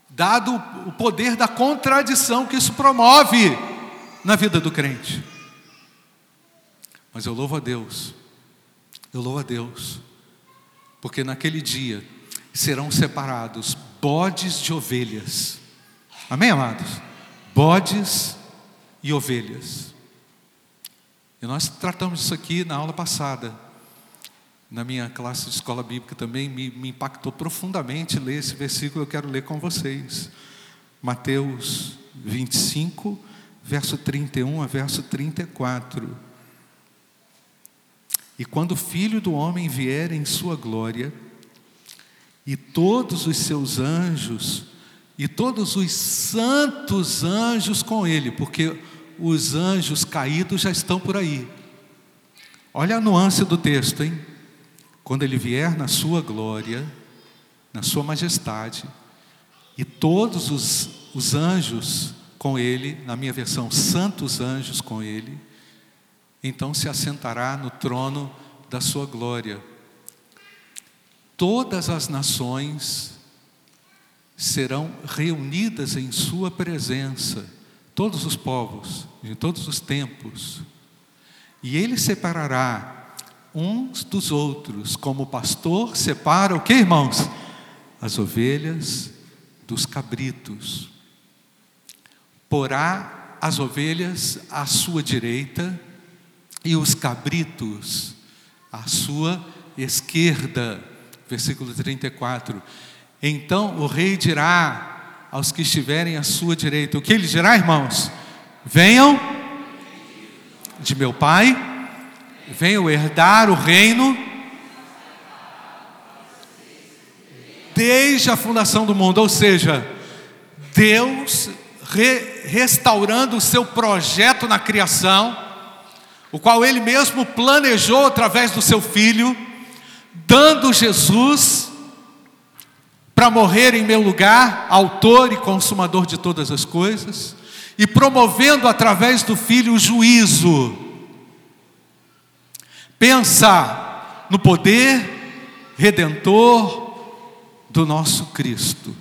dado 0.08 0.54
o 0.86 0.92
poder 0.92 1.36
da 1.36 1.46
contradição 1.48 2.46
que 2.46 2.56
isso 2.56 2.72
promove 2.72 3.56
na 4.24 4.36
vida 4.36 4.60
do 4.60 4.70
crente. 4.70 5.22
Mas 7.12 7.26
eu 7.26 7.34
louvo 7.34 7.56
a 7.56 7.60
Deus, 7.60 8.14
eu 9.12 9.20
louvo 9.20 9.38
a 9.38 9.42
Deus, 9.42 10.00
porque 11.00 11.22
naquele 11.22 11.60
dia 11.60 12.04
serão 12.52 12.90
separados 12.90 13.76
bodes 14.00 14.60
de 14.60 14.72
ovelhas. 14.72 15.58
Amém, 16.28 16.50
amados? 16.50 17.00
Bodes 17.54 18.36
e 19.02 19.12
ovelhas. 19.12 19.94
E 21.40 21.46
nós 21.46 21.68
tratamos 21.68 22.24
isso 22.24 22.34
aqui 22.34 22.64
na 22.64 22.76
aula 22.76 22.92
passada. 22.92 23.54
Na 24.72 24.84
minha 24.84 25.10
classe 25.10 25.44
de 25.44 25.50
escola 25.50 25.82
bíblica 25.82 26.14
também 26.14 26.48
me, 26.48 26.70
me 26.70 26.88
impactou 26.88 27.30
profundamente 27.30 28.18
ler 28.18 28.38
esse 28.38 28.54
versículo, 28.54 29.02
eu 29.02 29.06
quero 29.06 29.28
ler 29.28 29.42
com 29.42 29.58
vocês. 29.58 30.30
Mateus 31.02 31.98
25, 32.14 33.18
verso 33.62 33.98
31 33.98 34.62
a 34.62 34.66
verso 34.66 35.02
34. 35.02 36.16
E 38.38 38.46
quando 38.46 38.72
o 38.72 38.76
filho 38.76 39.20
do 39.20 39.34
homem 39.34 39.68
vier 39.68 40.10
em 40.10 40.24
sua 40.24 40.56
glória, 40.56 41.12
e 42.46 42.56
todos 42.56 43.26
os 43.26 43.36
seus 43.36 43.78
anjos, 43.78 44.64
e 45.18 45.28
todos 45.28 45.76
os 45.76 45.92
santos 45.92 47.22
anjos 47.22 47.82
com 47.82 48.06
ele, 48.06 48.30
porque 48.30 48.80
os 49.18 49.54
anjos 49.54 50.02
caídos 50.02 50.62
já 50.62 50.70
estão 50.70 50.98
por 50.98 51.14
aí. 51.14 51.46
Olha 52.72 52.96
a 52.96 53.00
nuance 53.02 53.44
do 53.44 53.58
texto, 53.58 54.02
hein? 54.02 54.31
Quando 55.04 55.22
ele 55.22 55.36
vier 55.36 55.76
na 55.76 55.88
sua 55.88 56.20
glória, 56.20 56.86
na 57.72 57.82
sua 57.82 58.02
majestade, 58.02 58.84
e 59.76 59.84
todos 59.84 60.50
os, 60.50 60.88
os 61.14 61.34
anjos 61.34 62.14
com 62.38 62.58
ele, 62.58 63.02
na 63.04 63.16
minha 63.16 63.32
versão, 63.32 63.70
santos 63.70 64.40
anjos 64.40 64.80
com 64.80 65.02
ele, 65.02 65.38
então 66.42 66.74
se 66.74 66.88
assentará 66.88 67.56
no 67.56 67.70
trono 67.70 68.34
da 68.68 68.80
sua 68.80 69.06
glória. 69.06 69.62
Todas 71.36 71.88
as 71.88 72.08
nações 72.08 73.12
serão 74.36 74.92
reunidas 75.06 75.96
em 75.96 76.10
sua 76.10 76.50
presença, 76.50 77.48
todos 77.94 78.24
os 78.24 78.36
povos, 78.36 79.06
de 79.22 79.34
todos 79.34 79.68
os 79.68 79.78
tempos, 79.78 80.62
e 81.62 81.76
ele 81.76 81.96
separará 81.96 83.01
uns 83.54 84.04
dos 84.04 84.30
outros, 84.30 84.96
como 84.96 85.24
o 85.24 85.26
pastor 85.26 85.96
separa 85.96 86.54
o 86.54 86.60
que, 86.60 86.72
irmãos? 86.72 87.28
As 88.00 88.18
ovelhas 88.18 89.10
dos 89.66 89.86
cabritos. 89.86 90.88
Porá 92.48 93.36
as 93.40 93.58
ovelhas 93.58 94.38
à 94.50 94.66
sua 94.66 95.02
direita 95.02 95.78
e 96.64 96.76
os 96.76 96.94
cabritos 96.94 98.14
à 98.70 98.86
sua 98.86 99.44
esquerda. 99.76 100.82
Versículo 101.28 101.74
34. 101.74 102.62
Então 103.22 103.76
o 103.78 103.86
rei 103.86 104.16
dirá 104.16 105.28
aos 105.30 105.50
que 105.50 105.62
estiverem 105.62 106.16
à 106.16 106.22
sua 106.22 106.54
direita: 106.54 106.98
O 106.98 107.02
que 107.02 107.12
ele 107.12 107.26
dirá, 107.26 107.56
irmãos? 107.56 108.10
Venham 108.64 109.18
de 110.80 110.94
meu 110.94 111.12
pai, 111.12 111.56
venham 112.48 112.90
herdar 112.90 113.50
o 113.50 113.54
reino 113.54 114.16
desde 117.74 118.30
a 118.30 118.36
fundação 118.36 118.84
do 118.84 118.94
mundo, 118.94 119.18
ou 119.18 119.28
seja, 119.28 119.86
Deus 120.74 121.48
re, 121.90 122.42
restaurando 122.44 123.36
o 123.36 123.40
seu 123.40 123.64
projeto 123.64 124.46
na 124.46 124.58
criação 124.58 125.36
o 126.32 126.38
qual 126.38 126.64
ele 126.64 126.80
mesmo 126.80 127.26
planejou 127.26 128.06
através 128.06 128.50
do 128.50 128.62
seu 128.62 128.80
filho, 128.80 129.36
dando 130.26 130.72
Jesus 130.72 131.70
para 133.14 133.30
morrer 133.30 133.74
em 133.74 133.84
meu 133.84 134.00
lugar, 134.00 134.66
autor 134.70 135.30
e 135.30 135.36
consumador 135.36 136.06
de 136.06 136.16
todas 136.16 136.50
as 136.50 136.64
coisas, 136.64 137.36
e 137.76 137.86
promovendo 137.86 138.66
através 138.66 139.22
do 139.22 139.36
filho 139.36 139.74
o 139.74 139.78
juízo. 139.78 140.74
Pensa 143.02 144.26
no 144.30 144.38
poder 144.38 145.74
redentor 145.76 146.94
do 147.68 147.84
nosso 147.84 148.26
Cristo. 148.26 148.96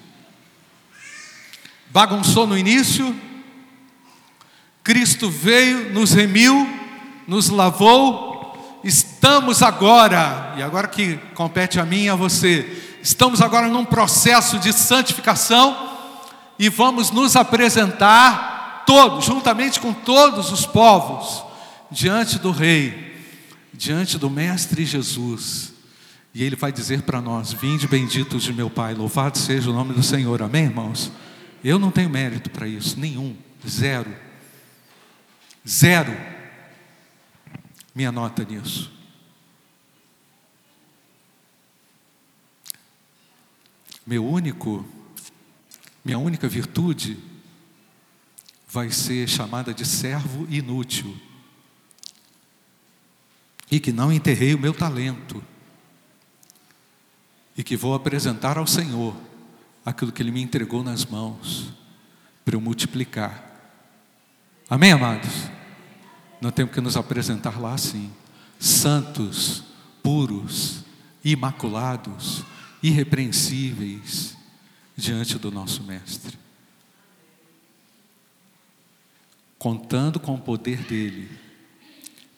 Bagunçou 1.91 2.47
no 2.47 2.57
início, 2.57 3.15
Cristo 4.83 5.29
veio, 5.29 5.93
nos 5.93 6.13
remiu, 6.13 6.67
nos 7.27 7.49
lavou, 7.49 8.81
estamos 8.83 9.61
agora, 9.61 10.55
e 10.57 10.63
agora 10.63 10.87
que 10.87 11.17
compete 11.35 11.79
a 11.79 11.85
mim 11.85 12.05
e 12.05 12.09
a 12.09 12.15
você, 12.15 12.97
estamos 13.03 13.39
agora 13.39 13.67
num 13.67 13.85
processo 13.85 14.57
de 14.57 14.73
santificação 14.73 15.77
e 16.57 16.69
vamos 16.69 17.11
nos 17.11 17.35
apresentar 17.35 18.83
todos, 18.87 19.25
juntamente 19.25 19.79
com 19.79 19.93
todos 19.93 20.51
os 20.51 20.65
povos, 20.65 21.43
diante 21.91 22.39
do 22.39 22.49
Rei, 22.49 23.10
diante 23.81 24.19
do 24.19 24.29
Mestre 24.29 24.85
Jesus. 24.85 25.73
E 26.35 26.43
Ele 26.43 26.55
vai 26.55 26.71
dizer 26.71 27.01
para 27.01 27.19
nós: 27.19 27.51
Vinde 27.51 27.87
benditos 27.87 28.43
de 28.43 28.53
meu 28.53 28.69
Pai, 28.69 28.93
louvado 28.93 29.39
seja 29.39 29.71
o 29.71 29.73
nome 29.73 29.91
do 29.91 30.03
Senhor. 30.03 30.39
Amém, 30.43 30.65
irmãos? 30.65 31.11
Eu 31.63 31.79
não 31.79 31.89
tenho 31.89 32.09
mérito 32.09 32.51
para 32.51 32.67
isso, 32.67 32.99
nenhum, 32.99 33.35
zero. 33.67 34.15
Zero 35.67 36.15
minha 37.93 38.11
nota 38.11 38.45
nisso. 38.45 38.91
Meu 44.05 44.25
único, 44.25 44.85
minha 46.05 46.17
única 46.17 46.47
virtude 46.47 47.17
vai 48.67 48.89
ser 48.91 49.27
chamada 49.27 49.73
de 49.73 49.85
servo 49.85 50.47
inútil. 50.49 51.30
E 53.71 53.79
que 53.79 53.91
não 53.91 54.11
enterrei 54.11 54.53
o 54.53 54.59
meu 54.59 54.73
talento. 54.73 55.41
E 57.57 57.63
que 57.63 57.77
vou 57.77 57.95
apresentar 57.95 58.57
ao 58.57 58.67
Senhor 58.67 59.15
aquilo 59.85 60.11
que 60.11 60.21
Ele 60.21 60.31
me 60.31 60.41
entregou 60.41 60.83
nas 60.83 61.05
mãos 61.05 61.73
para 62.45 62.55
eu 62.55 62.61
multiplicar. 62.61 63.49
Amém, 64.69 64.91
amados? 64.91 65.49
nós 66.41 66.53
temos 66.53 66.73
que 66.73 66.81
nos 66.81 66.97
apresentar 66.97 67.61
lá 67.61 67.75
assim, 67.75 68.11
santos, 68.59 69.63
puros, 70.01 70.83
imaculados, 71.23 72.43
irrepreensíveis 72.81 74.35
diante 74.97 75.37
do 75.37 75.51
nosso 75.51 75.83
Mestre. 75.83 76.37
Contando 79.59 80.19
com 80.19 80.33
o 80.33 80.41
poder 80.41 80.79
dele 80.79 81.29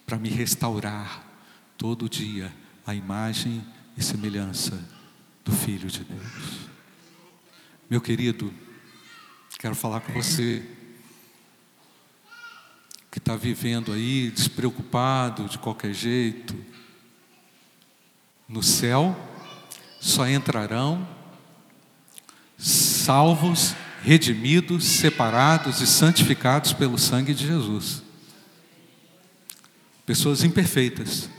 para 0.06 0.18
me 0.18 0.30
restaurar 0.30 1.24
todo 1.78 2.10
dia 2.10 2.54
a 2.86 2.94
imagem 2.94 3.64
e 3.98 4.04
semelhança 4.04 4.80
do 5.44 5.52
Filho 5.52 5.90
de 5.90 6.04
Deus. 6.04 6.70
Meu 7.90 8.02
querido, 8.02 8.54
quero 9.60 9.76
falar 9.76 10.02
com 10.02 10.14
você 10.14 10.64
que 13.10 13.18
está 13.18 13.36
vivendo 13.36 13.94
aí 13.94 14.32
despreocupado 14.32 15.48
de 15.48 15.58
qualquer 15.58 15.94
jeito. 15.94 16.56
No 18.48 18.64
céu 18.64 19.16
só 20.00 20.28
entrarão 20.28 21.08
salvos, 22.58 23.76
redimidos, 24.02 24.84
separados 24.84 25.80
e 25.80 25.88
santificados 25.88 26.74
pelo 26.74 26.98
sangue 26.98 27.34
de 27.34 27.48
Jesus. 27.48 28.03
Pessoas 30.06 30.44
imperfeitas, 30.44 31.30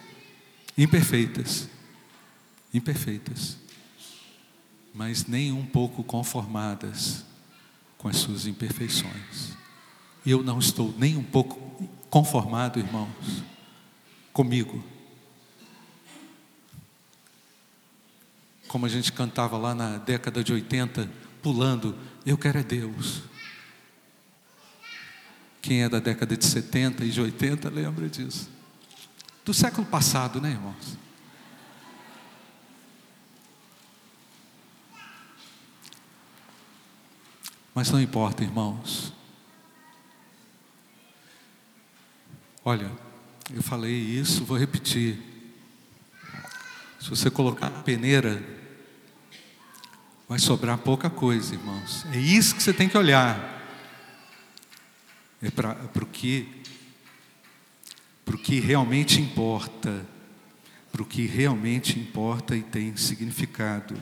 imperfeitas, 0.76 1.68
imperfeitas, 2.72 3.58
mas 4.94 5.26
nem 5.26 5.52
um 5.52 5.66
pouco 5.66 6.02
conformadas 6.02 7.24
com 7.98 8.08
as 8.08 8.16
suas 8.16 8.46
imperfeições. 8.46 9.52
Eu 10.24 10.42
não 10.42 10.58
estou 10.58 10.94
nem 10.96 11.16
um 11.16 11.22
pouco 11.22 11.88
conformado, 12.08 12.78
irmãos, 12.78 13.42
comigo. 14.32 14.82
Como 18.66 18.86
a 18.86 18.88
gente 18.88 19.12
cantava 19.12 19.58
lá 19.58 19.74
na 19.74 19.98
década 19.98 20.42
de 20.42 20.52
80, 20.52 21.10
pulando, 21.42 21.96
eu 22.24 22.38
quero 22.38 22.58
é 22.58 22.62
Deus. 22.62 23.22
Quem 25.64 25.82
é 25.82 25.88
da 25.88 25.98
década 25.98 26.36
de 26.36 26.44
70 26.44 27.06
e 27.06 27.10
de 27.10 27.22
80 27.22 27.70
lembra 27.70 28.06
disso. 28.06 28.50
Do 29.42 29.54
século 29.54 29.86
passado, 29.86 30.38
né, 30.38 30.50
irmãos? 30.50 30.98
Mas 37.74 37.90
não 37.90 37.98
importa, 37.98 38.44
irmãos. 38.44 39.10
Olha, 42.62 42.92
eu 43.50 43.62
falei 43.62 43.94
isso, 43.94 44.44
vou 44.44 44.58
repetir. 44.58 45.18
Se 47.00 47.08
você 47.08 47.30
colocar 47.30 47.68
a 47.68 47.82
peneira, 47.82 48.44
vai 50.28 50.38
sobrar 50.38 50.76
pouca 50.76 51.08
coisa, 51.08 51.54
irmãos. 51.54 52.04
É 52.12 52.18
isso 52.18 52.54
que 52.54 52.62
você 52.62 52.74
tem 52.74 52.86
que 52.86 52.98
olhar. 52.98 53.53
É 55.44 55.50
para 55.50 55.76
o 56.02 56.06
que, 56.06 56.48
o 58.26 58.38
que 58.38 58.60
realmente 58.60 59.20
importa. 59.20 60.06
Para 60.90 61.02
o 61.02 61.04
que 61.04 61.26
realmente 61.26 62.00
importa 62.00 62.56
e 62.56 62.62
tem 62.62 62.96
significado. 62.96 63.94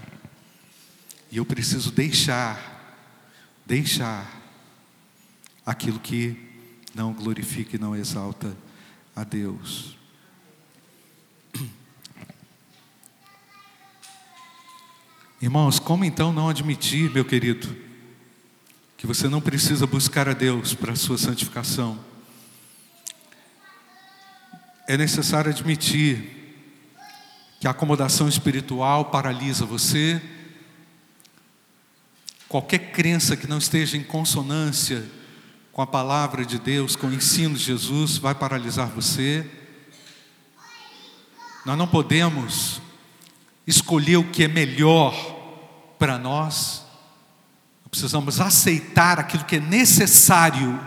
E 1.33 1.38
eu 1.38 1.44
preciso 1.44 1.90
deixar, 1.90 2.96
deixar 3.66 4.40
aquilo 5.66 5.98
que 5.98 6.37
não 6.94 7.12
glorifica 7.12 7.74
e 7.74 7.81
não 7.81 7.96
exalta 7.96 8.57
a 9.16 9.24
Deus. 9.24 9.96
Irmãos, 15.40 15.81
como 15.81 16.05
então 16.05 16.33
não 16.33 16.48
admitir, 16.48 17.11
meu 17.11 17.24
querido, 17.24 17.91
que 19.03 19.07
você 19.09 19.29
não 19.29 19.41
precisa 19.41 19.85
buscar 19.85 20.29
a 20.29 20.33
Deus 20.33 20.75
para 20.75 20.93
a 20.93 20.97
sua 20.97 21.19
santificação? 21.19 21.99
É 24.87 24.97
necessário 24.97 25.51
admitir 25.51 26.62
que 27.59 27.67
a 27.67 27.73
acomodação 27.73 28.29
espiritual 28.29 29.07
paralisa 29.07 29.67
você, 29.67 30.23
qualquer 32.49 32.93
crença 32.93 33.37
que 33.37 33.49
não 33.49 33.59
esteja 33.59 33.97
em 33.97 34.05
consonância 34.05 35.05
com 35.73 35.83
a 35.83 35.87
palavra 35.87 36.47
de 36.47 36.61
Deus, 36.61 36.95
com 36.95 37.09
o 37.09 37.12
ensino 37.12 37.57
de 37.57 37.65
Jesus, 37.65 38.19
vai 38.19 38.37
paralisar 38.37 38.87
você. 38.87 39.45
Nós 41.67 41.77
não 41.77 41.88
podemos 41.88 42.81
escolher 43.67 44.19
o 44.19 44.31
que 44.31 44.45
é 44.45 44.49
melhor 44.49 45.12
para 45.99 46.17
nós, 46.21 46.87
precisamos 47.92 48.40
aceitar 48.40 49.20
aquilo 49.20 49.44
que 49.44 49.57
é 49.57 49.61
necessário 49.61 50.81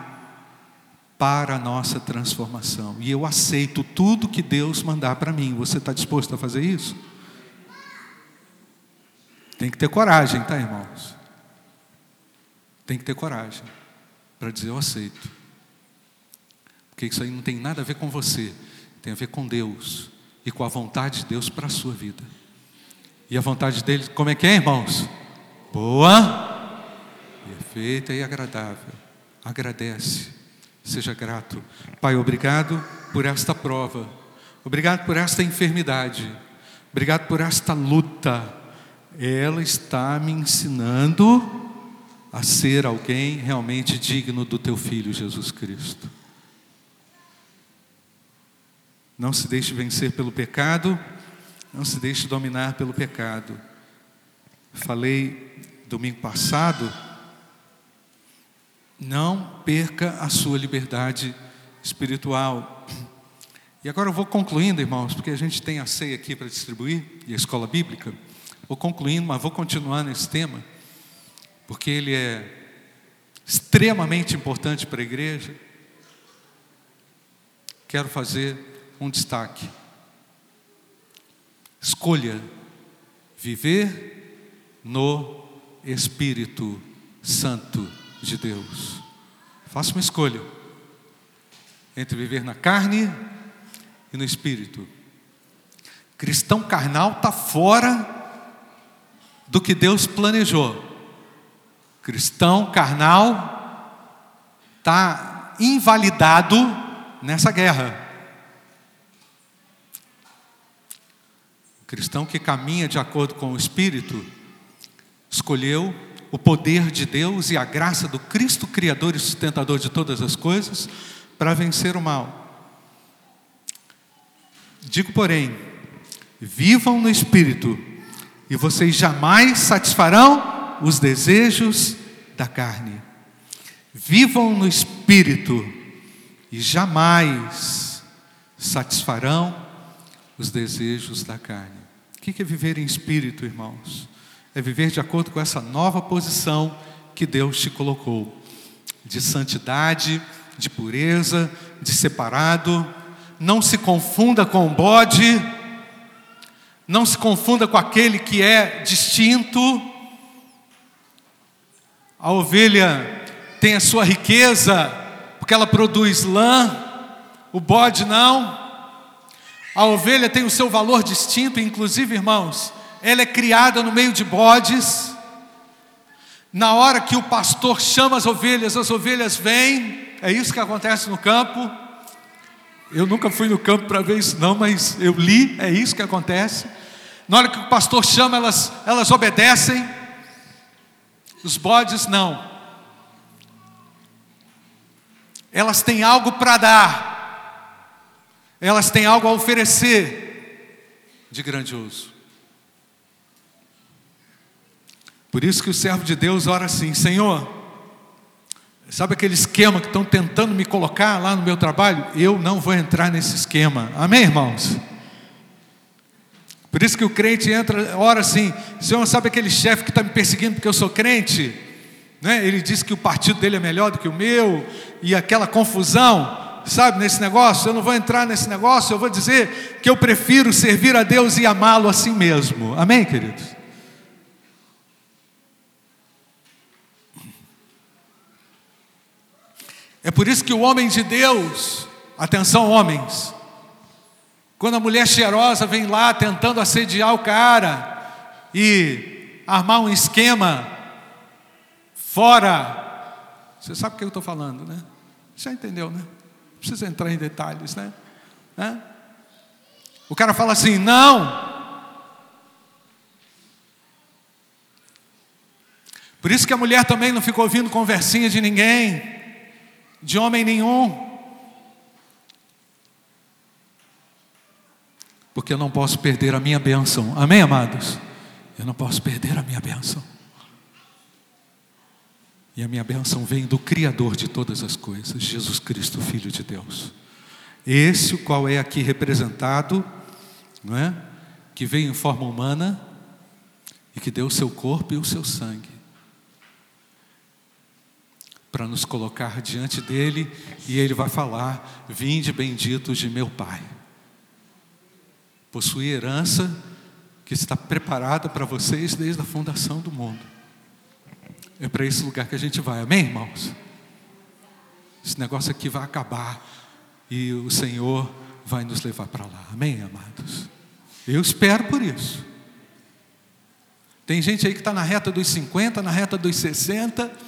para 1.19 1.55
a 1.55 1.59
nossa 1.59 1.99
transformação. 1.99 2.97
E 2.99 3.11
eu 3.11 3.27
aceito 3.27 3.83
tudo 3.83 4.27
que 4.27 4.41
Deus 4.41 4.81
mandar 4.81 5.15
para 5.17 5.31
mim. 5.31 5.53
Você 5.53 5.77
está 5.77 5.93
disposto 5.93 6.33
a 6.33 6.37
fazer 6.37 6.63
isso? 6.63 6.95
Tem 9.55 9.69
que 9.69 9.77
ter 9.77 9.87
coragem, 9.87 10.43
tá, 10.45 10.57
irmãos? 10.57 11.15
Tem 12.87 12.97
que 12.97 13.03
ter 13.03 13.13
coragem 13.13 13.63
para 14.39 14.49
dizer 14.49 14.69
eu 14.69 14.77
aceito. 14.77 15.29
Porque 16.89 17.05
isso 17.05 17.21
aí 17.21 17.29
não 17.29 17.43
tem 17.43 17.59
nada 17.59 17.81
a 17.81 17.85
ver 17.85 17.95
com 17.95 18.09
você, 18.09 18.51
tem 19.03 19.13
a 19.13 19.15
ver 19.15 19.27
com 19.27 19.47
Deus 19.47 20.09
e 20.43 20.51
com 20.51 20.63
a 20.63 20.67
vontade 20.67 21.19
de 21.19 21.25
Deus 21.27 21.49
para 21.49 21.67
a 21.67 21.69
sua 21.69 21.93
vida. 21.93 22.23
E 23.29 23.37
a 23.37 23.41
vontade 23.41 23.83
dele, 23.83 24.07
como 24.09 24.31
é 24.31 24.35
que 24.35 24.47
é, 24.47 24.55
irmãos? 24.55 25.07
Boa, 25.71 26.44
perfeita 27.45 28.13
e 28.13 28.23
agradável. 28.23 28.93
Agradece, 29.43 30.29
seja 30.83 31.13
grato. 31.13 31.63
Pai, 32.01 32.15
obrigado 32.15 32.83
por 33.13 33.25
esta 33.25 33.53
prova, 33.53 34.09
obrigado 34.63 35.05
por 35.05 35.15
esta 35.17 35.43
enfermidade, 35.43 36.29
obrigado 36.91 37.27
por 37.27 37.41
esta 37.41 37.73
luta. 37.73 38.53
Ela 39.17 39.61
está 39.61 40.19
me 40.19 40.31
ensinando 40.31 41.63
a 42.33 42.43
ser 42.43 42.85
alguém 42.85 43.37
realmente 43.37 43.97
digno 43.97 44.43
do 44.43 44.59
teu 44.59 44.75
filho 44.75 45.13
Jesus 45.13 45.51
Cristo. 45.51 46.09
Não 49.17 49.31
se 49.31 49.47
deixe 49.47 49.73
vencer 49.73 50.11
pelo 50.11 50.31
pecado, 50.31 50.99
não 51.73 51.85
se 51.85 51.99
deixe 51.99 52.27
dominar 52.27 52.73
pelo 52.73 52.93
pecado. 52.93 53.57
Falei 54.73 55.55
domingo 55.87 56.19
passado, 56.19 56.91
não 58.99 59.61
perca 59.65 60.11
a 60.19 60.29
sua 60.29 60.57
liberdade 60.57 61.35
espiritual. 61.83 62.87
E 63.83 63.89
agora 63.89 64.09
eu 64.09 64.13
vou 64.13 64.25
concluindo, 64.25 64.81
irmãos, 64.81 65.13
porque 65.13 65.29
a 65.29 65.35
gente 65.35 65.61
tem 65.61 65.79
a 65.79 65.85
ceia 65.85 66.15
aqui 66.15 66.35
para 66.35 66.47
distribuir 66.47 67.03
e 67.27 67.33
a 67.33 67.35
escola 67.35 67.67
bíblica. 67.67 68.13
Vou 68.67 68.77
concluindo, 68.77 69.27
mas 69.27 69.41
vou 69.41 69.51
continuar 69.51 70.03
nesse 70.03 70.27
tema, 70.27 70.63
porque 71.67 71.91
ele 71.91 72.15
é 72.15 72.63
extremamente 73.45 74.35
importante 74.35 74.87
para 74.87 75.01
a 75.01 75.03
igreja. 75.03 75.55
Quero 77.87 78.09
fazer 78.09 78.57
um 78.99 79.09
destaque. 79.09 79.69
Escolha 81.79 82.41
viver 83.37 84.79
no 84.83 85.45
Espírito 85.83 86.81
Santo 87.21 88.04
de 88.25 88.37
Deus. 88.37 89.01
Faça 89.67 89.91
uma 89.91 89.99
escolha 89.99 90.41
entre 91.95 92.17
viver 92.17 92.43
na 92.43 92.53
carne 92.53 93.11
e 94.11 94.17
no 94.17 94.23
Espírito. 94.23 94.87
Cristão 96.17 96.61
carnal 96.61 97.13
está 97.13 97.31
fora 97.31 98.13
do 99.47 99.61
que 99.61 99.75
Deus 99.75 100.07
planejou. 100.07 100.83
Cristão 102.01 102.71
carnal 102.71 103.53
está 104.79 105.55
invalidado 105.59 106.55
nessa 107.21 107.51
guerra. 107.51 108.05
cristão 111.87 112.25
que 112.25 112.39
caminha 112.39 112.87
de 112.87 112.97
acordo 112.97 113.35
com 113.35 113.53
o 113.53 113.57
Espírito, 113.57 114.25
escolheu 115.29 115.93
o 116.31 116.37
poder 116.37 116.91
de 116.91 117.05
Deus 117.05 117.51
e 117.51 117.57
a 117.57 117.65
graça 117.65 118.07
do 118.07 118.19
Cristo 118.19 118.67
Criador 118.67 119.15
e 119.15 119.19
sustentador 119.19 119.79
de 119.79 119.89
todas 119.89 120.21
as 120.21 120.35
coisas 120.35 120.89
para 121.37 121.53
vencer 121.53 121.95
o 121.95 122.01
mal. 122.01 122.43
Digo, 124.81 125.11
porém, 125.13 125.55
vivam 126.39 127.01
no 127.01 127.09
Espírito 127.09 127.77
e 128.49 128.55
vocês 128.55 128.95
jamais 128.95 129.59
satisfarão 129.59 130.77
os 130.81 130.99
desejos 130.99 131.95
da 132.37 132.47
carne. 132.47 133.01
Vivam 133.93 134.55
no 134.55 134.67
Espírito 134.67 135.65
e 136.51 136.59
jamais 136.59 138.03
satisfarão 138.57 139.55
os 140.37 140.51
desejos 140.51 141.23
da 141.23 141.37
carne. 141.37 141.85
O 142.17 142.21
que 142.21 142.41
é 142.41 142.45
viver 142.45 142.77
em 142.77 142.83
espírito, 142.83 143.45
irmãos? 143.45 144.09
É 144.57 144.61
viver 144.61 144.89
de 144.89 145.01
acordo 145.01 145.31
com 145.31 145.41
essa 145.41 145.59
nova 145.59 146.01
posição 146.01 146.73
que 147.13 147.25
Deus 147.25 147.59
te 147.59 147.69
colocou 147.69 148.41
de 149.03 149.19
santidade, 149.19 150.21
de 150.57 150.69
pureza, 150.69 151.51
de 151.81 151.91
separado. 151.91 152.87
Não 153.37 153.61
se 153.61 153.77
confunda 153.77 154.45
com 154.45 154.65
o 154.65 154.69
bode, 154.69 155.41
não 156.87 157.05
se 157.05 157.17
confunda 157.17 157.67
com 157.67 157.75
aquele 157.75 158.17
que 158.17 158.41
é 158.41 158.81
distinto. 158.81 159.59
A 162.17 162.31
ovelha 162.31 163.27
tem 163.59 163.75
a 163.75 163.81
sua 163.81 164.05
riqueza, 164.05 164.87
porque 165.37 165.53
ela 165.53 165.67
produz 165.67 166.23
lã, 166.23 166.73
o 167.51 167.59
bode 167.59 168.05
não. 168.05 168.57
A 169.75 169.83
ovelha 169.83 170.29
tem 170.29 170.45
o 170.45 170.49
seu 170.49 170.69
valor 170.69 171.03
distinto, 171.03 171.59
inclusive, 171.59 172.15
irmãos, 172.15 172.71
ela 173.01 173.21
é 173.21 173.25
criada 173.25 173.83
no 173.83 173.91
meio 173.91 174.11
de 174.11 174.23
bodes. 174.23 175.15
Na 176.51 176.73
hora 176.73 177.01
que 177.01 177.15
o 177.15 177.23
pastor 177.23 177.81
chama 177.81 178.17
as 178.17 178.25
ovelhas, 178.25 178.77
as 178.77 178.89
ovelhas 178.89 179.35
vêm. 179.35 180.15
É 180.21 180.31
isso 180.31 180.53
que 180.53 180.59
acontece 180.59 181.09
no 181.09 181.17
campo. 181.17 181.69
Eu 182.91 183.05
nunca 183.05 183.29
fui 183.29 183.49
no 183.49 183.59
campo 183.59 183.85
para 183.85 184.01
ver 184.01 184.17
isso, 184.19 184.37
não, 184.39 184.55
mas 184.55 184.97
eu 184.99 185.13
li, 185.13 185.55
é 185.59 185.69
isso 185.69 185.95
que 185.95 186.01
acontece. 186.01 186.67
Na 187.27 187.37
hora 187.37 187.49
que 187.49 187.59
o 187.59 187.67
pastor 187.67 188.05
chama, 188.05 188.37
elas, 188.37 188.71
elas 188.85 189.11
obedecem. 189.11 189.87
Os 191.43 191.57
bodes 191.57 192.07
não. 192.07 192.43
Elas 195.51 195.81
têm 195.81 196.03
algo 196.03 196.33
para 196.33 196.57
dar 196.57 197.15
elas 198.59 198.89
têm 198.89 199.05
algo 199.05 199.27
a 199.27 199.31
oferecer 199.31 201.27
de 201.29 201.43
grandioso. 201.43 202.11
Por 205.35 205.43
isso 205.43 205.61
que 205.61 205.69
o 205.69 205.73
servo 205.73 206.05
de 206.05 206.15
Deus 206.15 206.47
ora 206.47 206.63
assim: 206.63 206.93
Senhor, 206.93 207.45
sabe 208.89 209.15
aquele 209.15 209.33
esquema 209.33 209.81
que 209.81 209.87
estão 209.87 210.05
tentando 210.05 210.55
me 210.55 210.63
colocar 210.63 211.17
lá 211.17 211.35
no 211.35 211.41
meu 211.41 211.57
trabalho? 211.57 212.05
Eu 212.15 212.39
não 212.39 212.61
vou 212.61 212.73
entrar 212.73 213.11
nesse 213.11 213.35
esquema. 213.35 213.91
Amém, 213.97 214.21
irmãos? 214.21 214.77
Por 216.71 216.81
isso 216.81 216.97
que 216.97 217.03
o 217.03 217.09
crente 217.09 217.51
entra, 217.51 217.97
ora 217.97 218.21
assim: 218.21 218.53
Senhor, 218.79 219.05
sabe 219.05 219.27
aquele 219.27 219.49
chefe 219.49 219.83
que 219.83 219.91
está 219.91 220.01
me 220.01 220.09
perseguindo 220.11 220.53
porque 220.53 220.69
eu 220.69 220.71
sou 220.71 220.89
crente? 220.89 221.53
Né? 222.21 222.47
Ele 222.47 222.61
disse 222.61 222.85
que 222.85 222.93
o 222.93 222.97
partido 222.97 223.41
dele 223.41 223.57
é 223.57 223.59
melhor 223.59 223.91
do 223.91 223.97
que 223.97 224.07
o 224.07 224.13
meu, 224.13 224.65
e 225.01 225.13
aquela 225.13 225.47
confusão, 225.47 226.61
sabe, 226.63 226.97
nesse 226.97 227.19
negócio. 227.19 227.67
Eu 227.67 227.73
não 227.73 227.83
vou 227.83 227.93
entrar 227.93 228.25
nesse 228.25 228.47
negócio, 228.47 228.93
eu 228.93 228.99
vou 228.99 229.09
dizer 229.09 229.79
que 229.83 229.89
eu 229.89 229.97
prefiro 229.97 230.53
servir 230.53 230.95
a 230.95 231.03
Deus 231.03 231.37
e 231.37 231.45
amá-lo 231.45 231.89
assim 231.89 232.13
mesmo. 232.13 232.73
Amém, 232.79 233.03
queridos? 233.03 233.64
É 240.05 240.11
por 240.11 240.27
isso 240.27 240.45
que 240.45 240.53
o 240.53 240.59
homem 240.59 240.87
de 240.87 241.01
Deus, 241.01 241.87
atenção, 242.15 242.69
homens, 242.69 243.33
quando 244.55 244.75
a 244.75 244.79
mulher 244.79 245.07
cheirosa 245.07 245.65
vem 245.65 245.87
lá 245.87 246.13
tentando 246.13 246.61
assediar 246.61 247.11
o 247.15 247.17
cara 247.17 248.13
e 248.53 249.41
armar 249.47 249.81
um 249.81 249.89
esquema 249.89 250.67
fora, 251.95 253.15
você 253.59 253.73
sabe 253.73 253.95
o 253.95 253.97
que 253.97 254.03
eu 254.03 254.09
estou 254.09 254.21
falando, 254.21 254.63
né? 254.63 254.77
Já 255.35 255.51
entendeu, 255.51 255.89
né? 255.89 255.97
Não 255.97 256.59
precisa 256.59 256.85
entrar 256.85 257.11
em 257.11 257.17
detalhes, 257.17 257.75
né? 257.75 257.91
né? 258.55 258.79
O 260.07 260.15
cara 260.15 260.35
fala 260.35 260.53
assim: 260.53 260.77
não. 260.77 261.55
Por 266.21 266.31
isso 266.31 266.45
que 266.45 266.53
a 266.53 266.57
mulher 266.57 266.85
também 266.85 267.11
não 267.11 267.23
ficou 267.23 267.43
ouvindo 267.43 267.71
conversinha 267.71 268.29
de 268.29 268.39
ninguém 268.39 269.14
de 270.05 270.19
homem 270.19 270.45
nenhum. 270.45 271.03
Porque 275.33 275.51
eu 275.51 275.57
não 275.57 275.69
posso 275.69 275.99
perder 275.99 276.35
a 276.35 276.39
minha 276.39 276.59
bênção. 276.59 277.13
Amém, 277.17 277.41
amados? 277.41 277.97
Eu 278.57 278.65
não 278.65 278.73
posso 278.73 279.01
perder 279.01 279.37
a 279.37 279.43
minha 279.43 279.59
bênção. 279.59 280.01
E 282.55 282.63
a 282.63 282.67
minha 282.67 282.83
bênção 282.83 283.25
vem 283.25 283.45
do 283.45 283.59
Criador 283.59 284.15
de 284.15 284.29
todas 284.29 284.63
as 284.63 284.77
coisas, 284.77 285.21
Jesus 285.21 285.59
Cristo, 285.59 285.99
Filho 285.99 286.31
de 286.31 286.41
Deus. 286.41 286.93
Esse 287.67 288.15
o 288.15 288.19
qual 288.19 288.47
é 288.47 288.59
aqui 288.59 288.81
representado, 288.81 289.83
não 290.63 290.77
é? 290.77 290.95
Que 291.53 291.65
veio 291.65 291.89
em 291.89 291.93
forma 291.93 292.25
humana 292.25 292.79
e 293.93 293.99
que 293.99 294.11
deu 294.11 294.27
o 294.27 294.31
seu 294.31 294.49
corpo 294.49 294.93
e 294.93 294.97
o 294.97 295.03
seu 295.03 295.25
sangue 295.25 295.74
para 298.55 298.69
nos 298.69 298.85
colocar 298.85 299.41
diante 299.41 299.81
dele 299.81 300.31
e 300.65 300.79
ele 300.79 300.93
vai 300.93 301.09
falar: 301.09 301.85
Vinde 301.89 302.31
benditos 302.31 302.97
de 302.97 303.09
meu 303.09 303.29
Pai. 303.29 303.61
Possui 305.51 305.87
herança 305.87 306.55
que 307.25 307.33
está 307.33 307.57
preparada 307.57 308.29
para 308.29 308.45
vocês 308.45 308.95
desde 308.95 309.21
a 309.21 309.25
fundação 309.25 309.81
do 309.81 309.91
mundo. 309.91 310.21
É 311.59 311.67
para 311.67 311.85
esse 311.85 312.01
lugar 312.03 312.29
que 312.29 312.35
a 312.35 312.37
gente 312.39 312.61
vai, 312.61 312.79
amém, 312.79 313.07
irmãos? 313.07 313.51
Esse 315.05 315.19
negócio 315.19 315.51
aqui 315.51 315.67
vai 315.67 315.83
acabar 315.83 316.41
e 317.11 317.33
o 317.33 317.51
Senhor 317.51 318.09
vai 318.45 318.63
nos 318.63 318.81
levar 318.83 319.07
para 319.07 319.25
lá, 319.25 319.47
amém, 319.51 319.81
amados? 319.81 320.47
Eu 321.05 321.19
espero 321.19 321.65
por 321.65 321.81
isso. 321.81 322.23
Tem 324.05 324.21
gente 324.21 324.47
aí 324.47 324.53
que 324.53 324.59
está 324.59 324.71
na 324.71 324.83
reta 324.83 325.11
dos 325.11 325.27
50, 325.27 325.81
na 325.81 325.91
reta 325.91 326.17
dos 326.17 326.37
60 326.37 327.24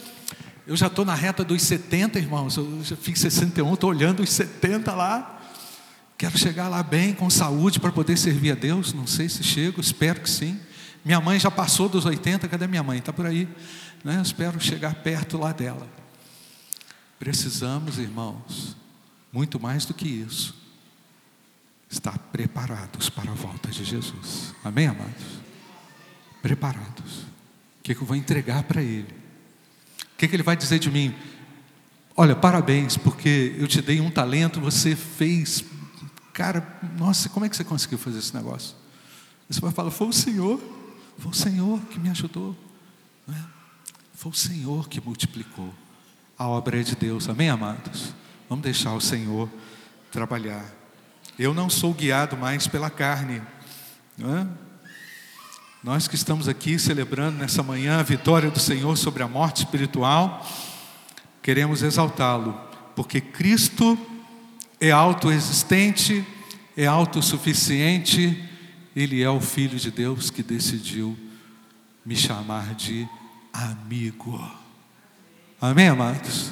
eu 0.68 0.76
já 0.76 0.88
estou 0.88 1.06
na 1.06 1.16
reta 1.16 1.46
dos 1.46 1.62
70, 1.64 2.20
irmãos. 2.20 2.58
Eu 2.58 2.84
já 2.84 2.98
fiz 2.98 3.20
61, 3.20 3.74
estou 3.74 3.90
olhando 3.90 4.22
os 4.22 4.30
70 4.30 4.94
lá. 4.94 5.42
Quero 6.18 6.38
chegar 6.38 6.68
lá 6.68 6.84
bem, 6.84 7.14
com 7.14 7.30
saúde, 7.30 7.80
para 7.80 7.92
poder 7.92 8.18
servir 8.18 8.52
a 8.52 8.56
Deus. 8.56 8.92
Não 8.92 9.08
sei 9.08 9.30
se 9.30 9.44
chego, 9.44 9.80
espero 9.80 10.20
que 10.20 10.30
sim. 10.30 10.60
Minha 11.06 11.22
mãe 11.22 11.40
já 11.40 11.50
passou 11.50 11.88
dos 11.88 12.04
80, 12.04 12.50
cadê 12.50 12.68
minha 12.68 12.84
mãe? 12.84 13.00
Está 13.00 13.14
por 13.14 13.26
aí. 13.26 13.48
Né? 14.04 14.18
Eu 14.18 14.22
espero 14.22 14.60
chegar 14.60 14.96
perto 14.96 15.38
lá 15.38 15.54
dela. 15.54 15.88
Precisamos, 17.18 17.98
irmãos, 17.98 18.76
muito 19.32 19.60
mais 19.60 19.86
do 19.86 19.94
que 19.94 20.08
isso, 20.08 20.54
estar 21.90 22.18
preparados 22.18 23.10
para 23.10 23.32
a 23.32 23.34
volta 23.34 23.70
de 23.70 23.86
Jesus. 23.86 24.54
Amém, 24.66 24.88
amados? 24.88 25.24
Preparados. 26.42 27.20
O 27.80 27.84
que, 27.84 27.96
que 27.96 28.02
eu 28.02 28.06
vou 28.06 28.18
entregar 28.18 28.64
para 28.64 28.82
Ele? 28.82 29.17
O 30.18 30.20
que, 30.20 30.28
que 30.28 30.36
ele 30.36 30.42
vai 30.42 30.58
dizer 30.58 30.80
de 30.80 30.90
mim? 30.90 31.14
Olha, 32.16 32.36
parabéns, 32.36 32.98
porque 32.98 33.56
eu 33.60 33.68
te 33.68 33.84
dei 33.84 34.02
um 34.02 34.10
talento, 34.10 34.60
você 34.60 34.96
fez. 34.96 35.64
Cara, 36.34 36.80
nossa, 36.98 37.30
como 37.30 37.46
é 37.46 37.50
que 37.50 37.56
você 37.56 37.64
conseguiu 37.64 38.00
fazer 38.00 38.18
esse 38.18 38.34
negócio? 38.34 38.76
Você 39.48 39.62
vai 39.62 39.72
falar, 39.72 39.92
foi 39.92 40.08
o 40.08 40.12
Senhor, 40.12 40.60
foi 41.20 41.30
o 41.30 41.36
Senhor 41.36 41.80
que 41.92 42.00
me 42.00 42.10
ajudou. 42.10 42.58
É? 43.30 43.40
Foi 44.16 44.32
o 44.32 44.36
Senhor 44.36 44.90
que 44.90 45.00
multiplicou. 45.00 45.72
A 46.36 46.48
obra 46.48 46.84
de 46.84 46.96
Deus, 46.96 47.30
amém, 47.30 47.52
amados? 47.52 48.12
Vamos 48.50 48.64
deixar 48.64 48.94
o 48.94 49.00
Senhor 49.00 49.48
trabalhar. 50.12 50.66
Eu 51.38 51.54
não 51.54 51.70
sou 51.70 51.94
guiado 51.94 52.36
mais 52.36 52.66
pela 52.66 52.90
carne. 52.90 53.40
Não 54.18 54.36
é? 54.36 54.48
Nós 55.88 56.06
que 56.06 56.16
estamos 56.16 56.50
aqui 56.50 56.78
celebrando 56.78 57.38
nessa 57.38 57.64
manhã 57.64 57.98
a 57.98 58.04
vitória 58.04 58.52
do 58.52 58.60
Senhor 58.60 58.98
sobre 58.98 59.24
a 59.24 59.28
morte 59.28 59.60
espiritual, 59.60 60.46
queremos 61.42 61.82
exaltá-lo, 61.82 62.60
porque 62.94 63.22
Cristo 63.22 63.98
é 64.82 64.92
autoexistente, 64.92 66.28
é 66.76 66.86
autossuficiente, 66.86 68.38
Ele 68.94 69.24
é 69.24 69.30
o 69.30 69.40
Filho 69.40 69.80
de 69.80 69.90
Deus 69.90 70.30
que 70.30 70.44
decidiu 70.44 71.18
me 72.06 72.18
chamar 72.18 72.76
de 72.76 73.08
amigo. 73.54 74.46
Amém, 75.62 75.88
amados? 75.88 76.52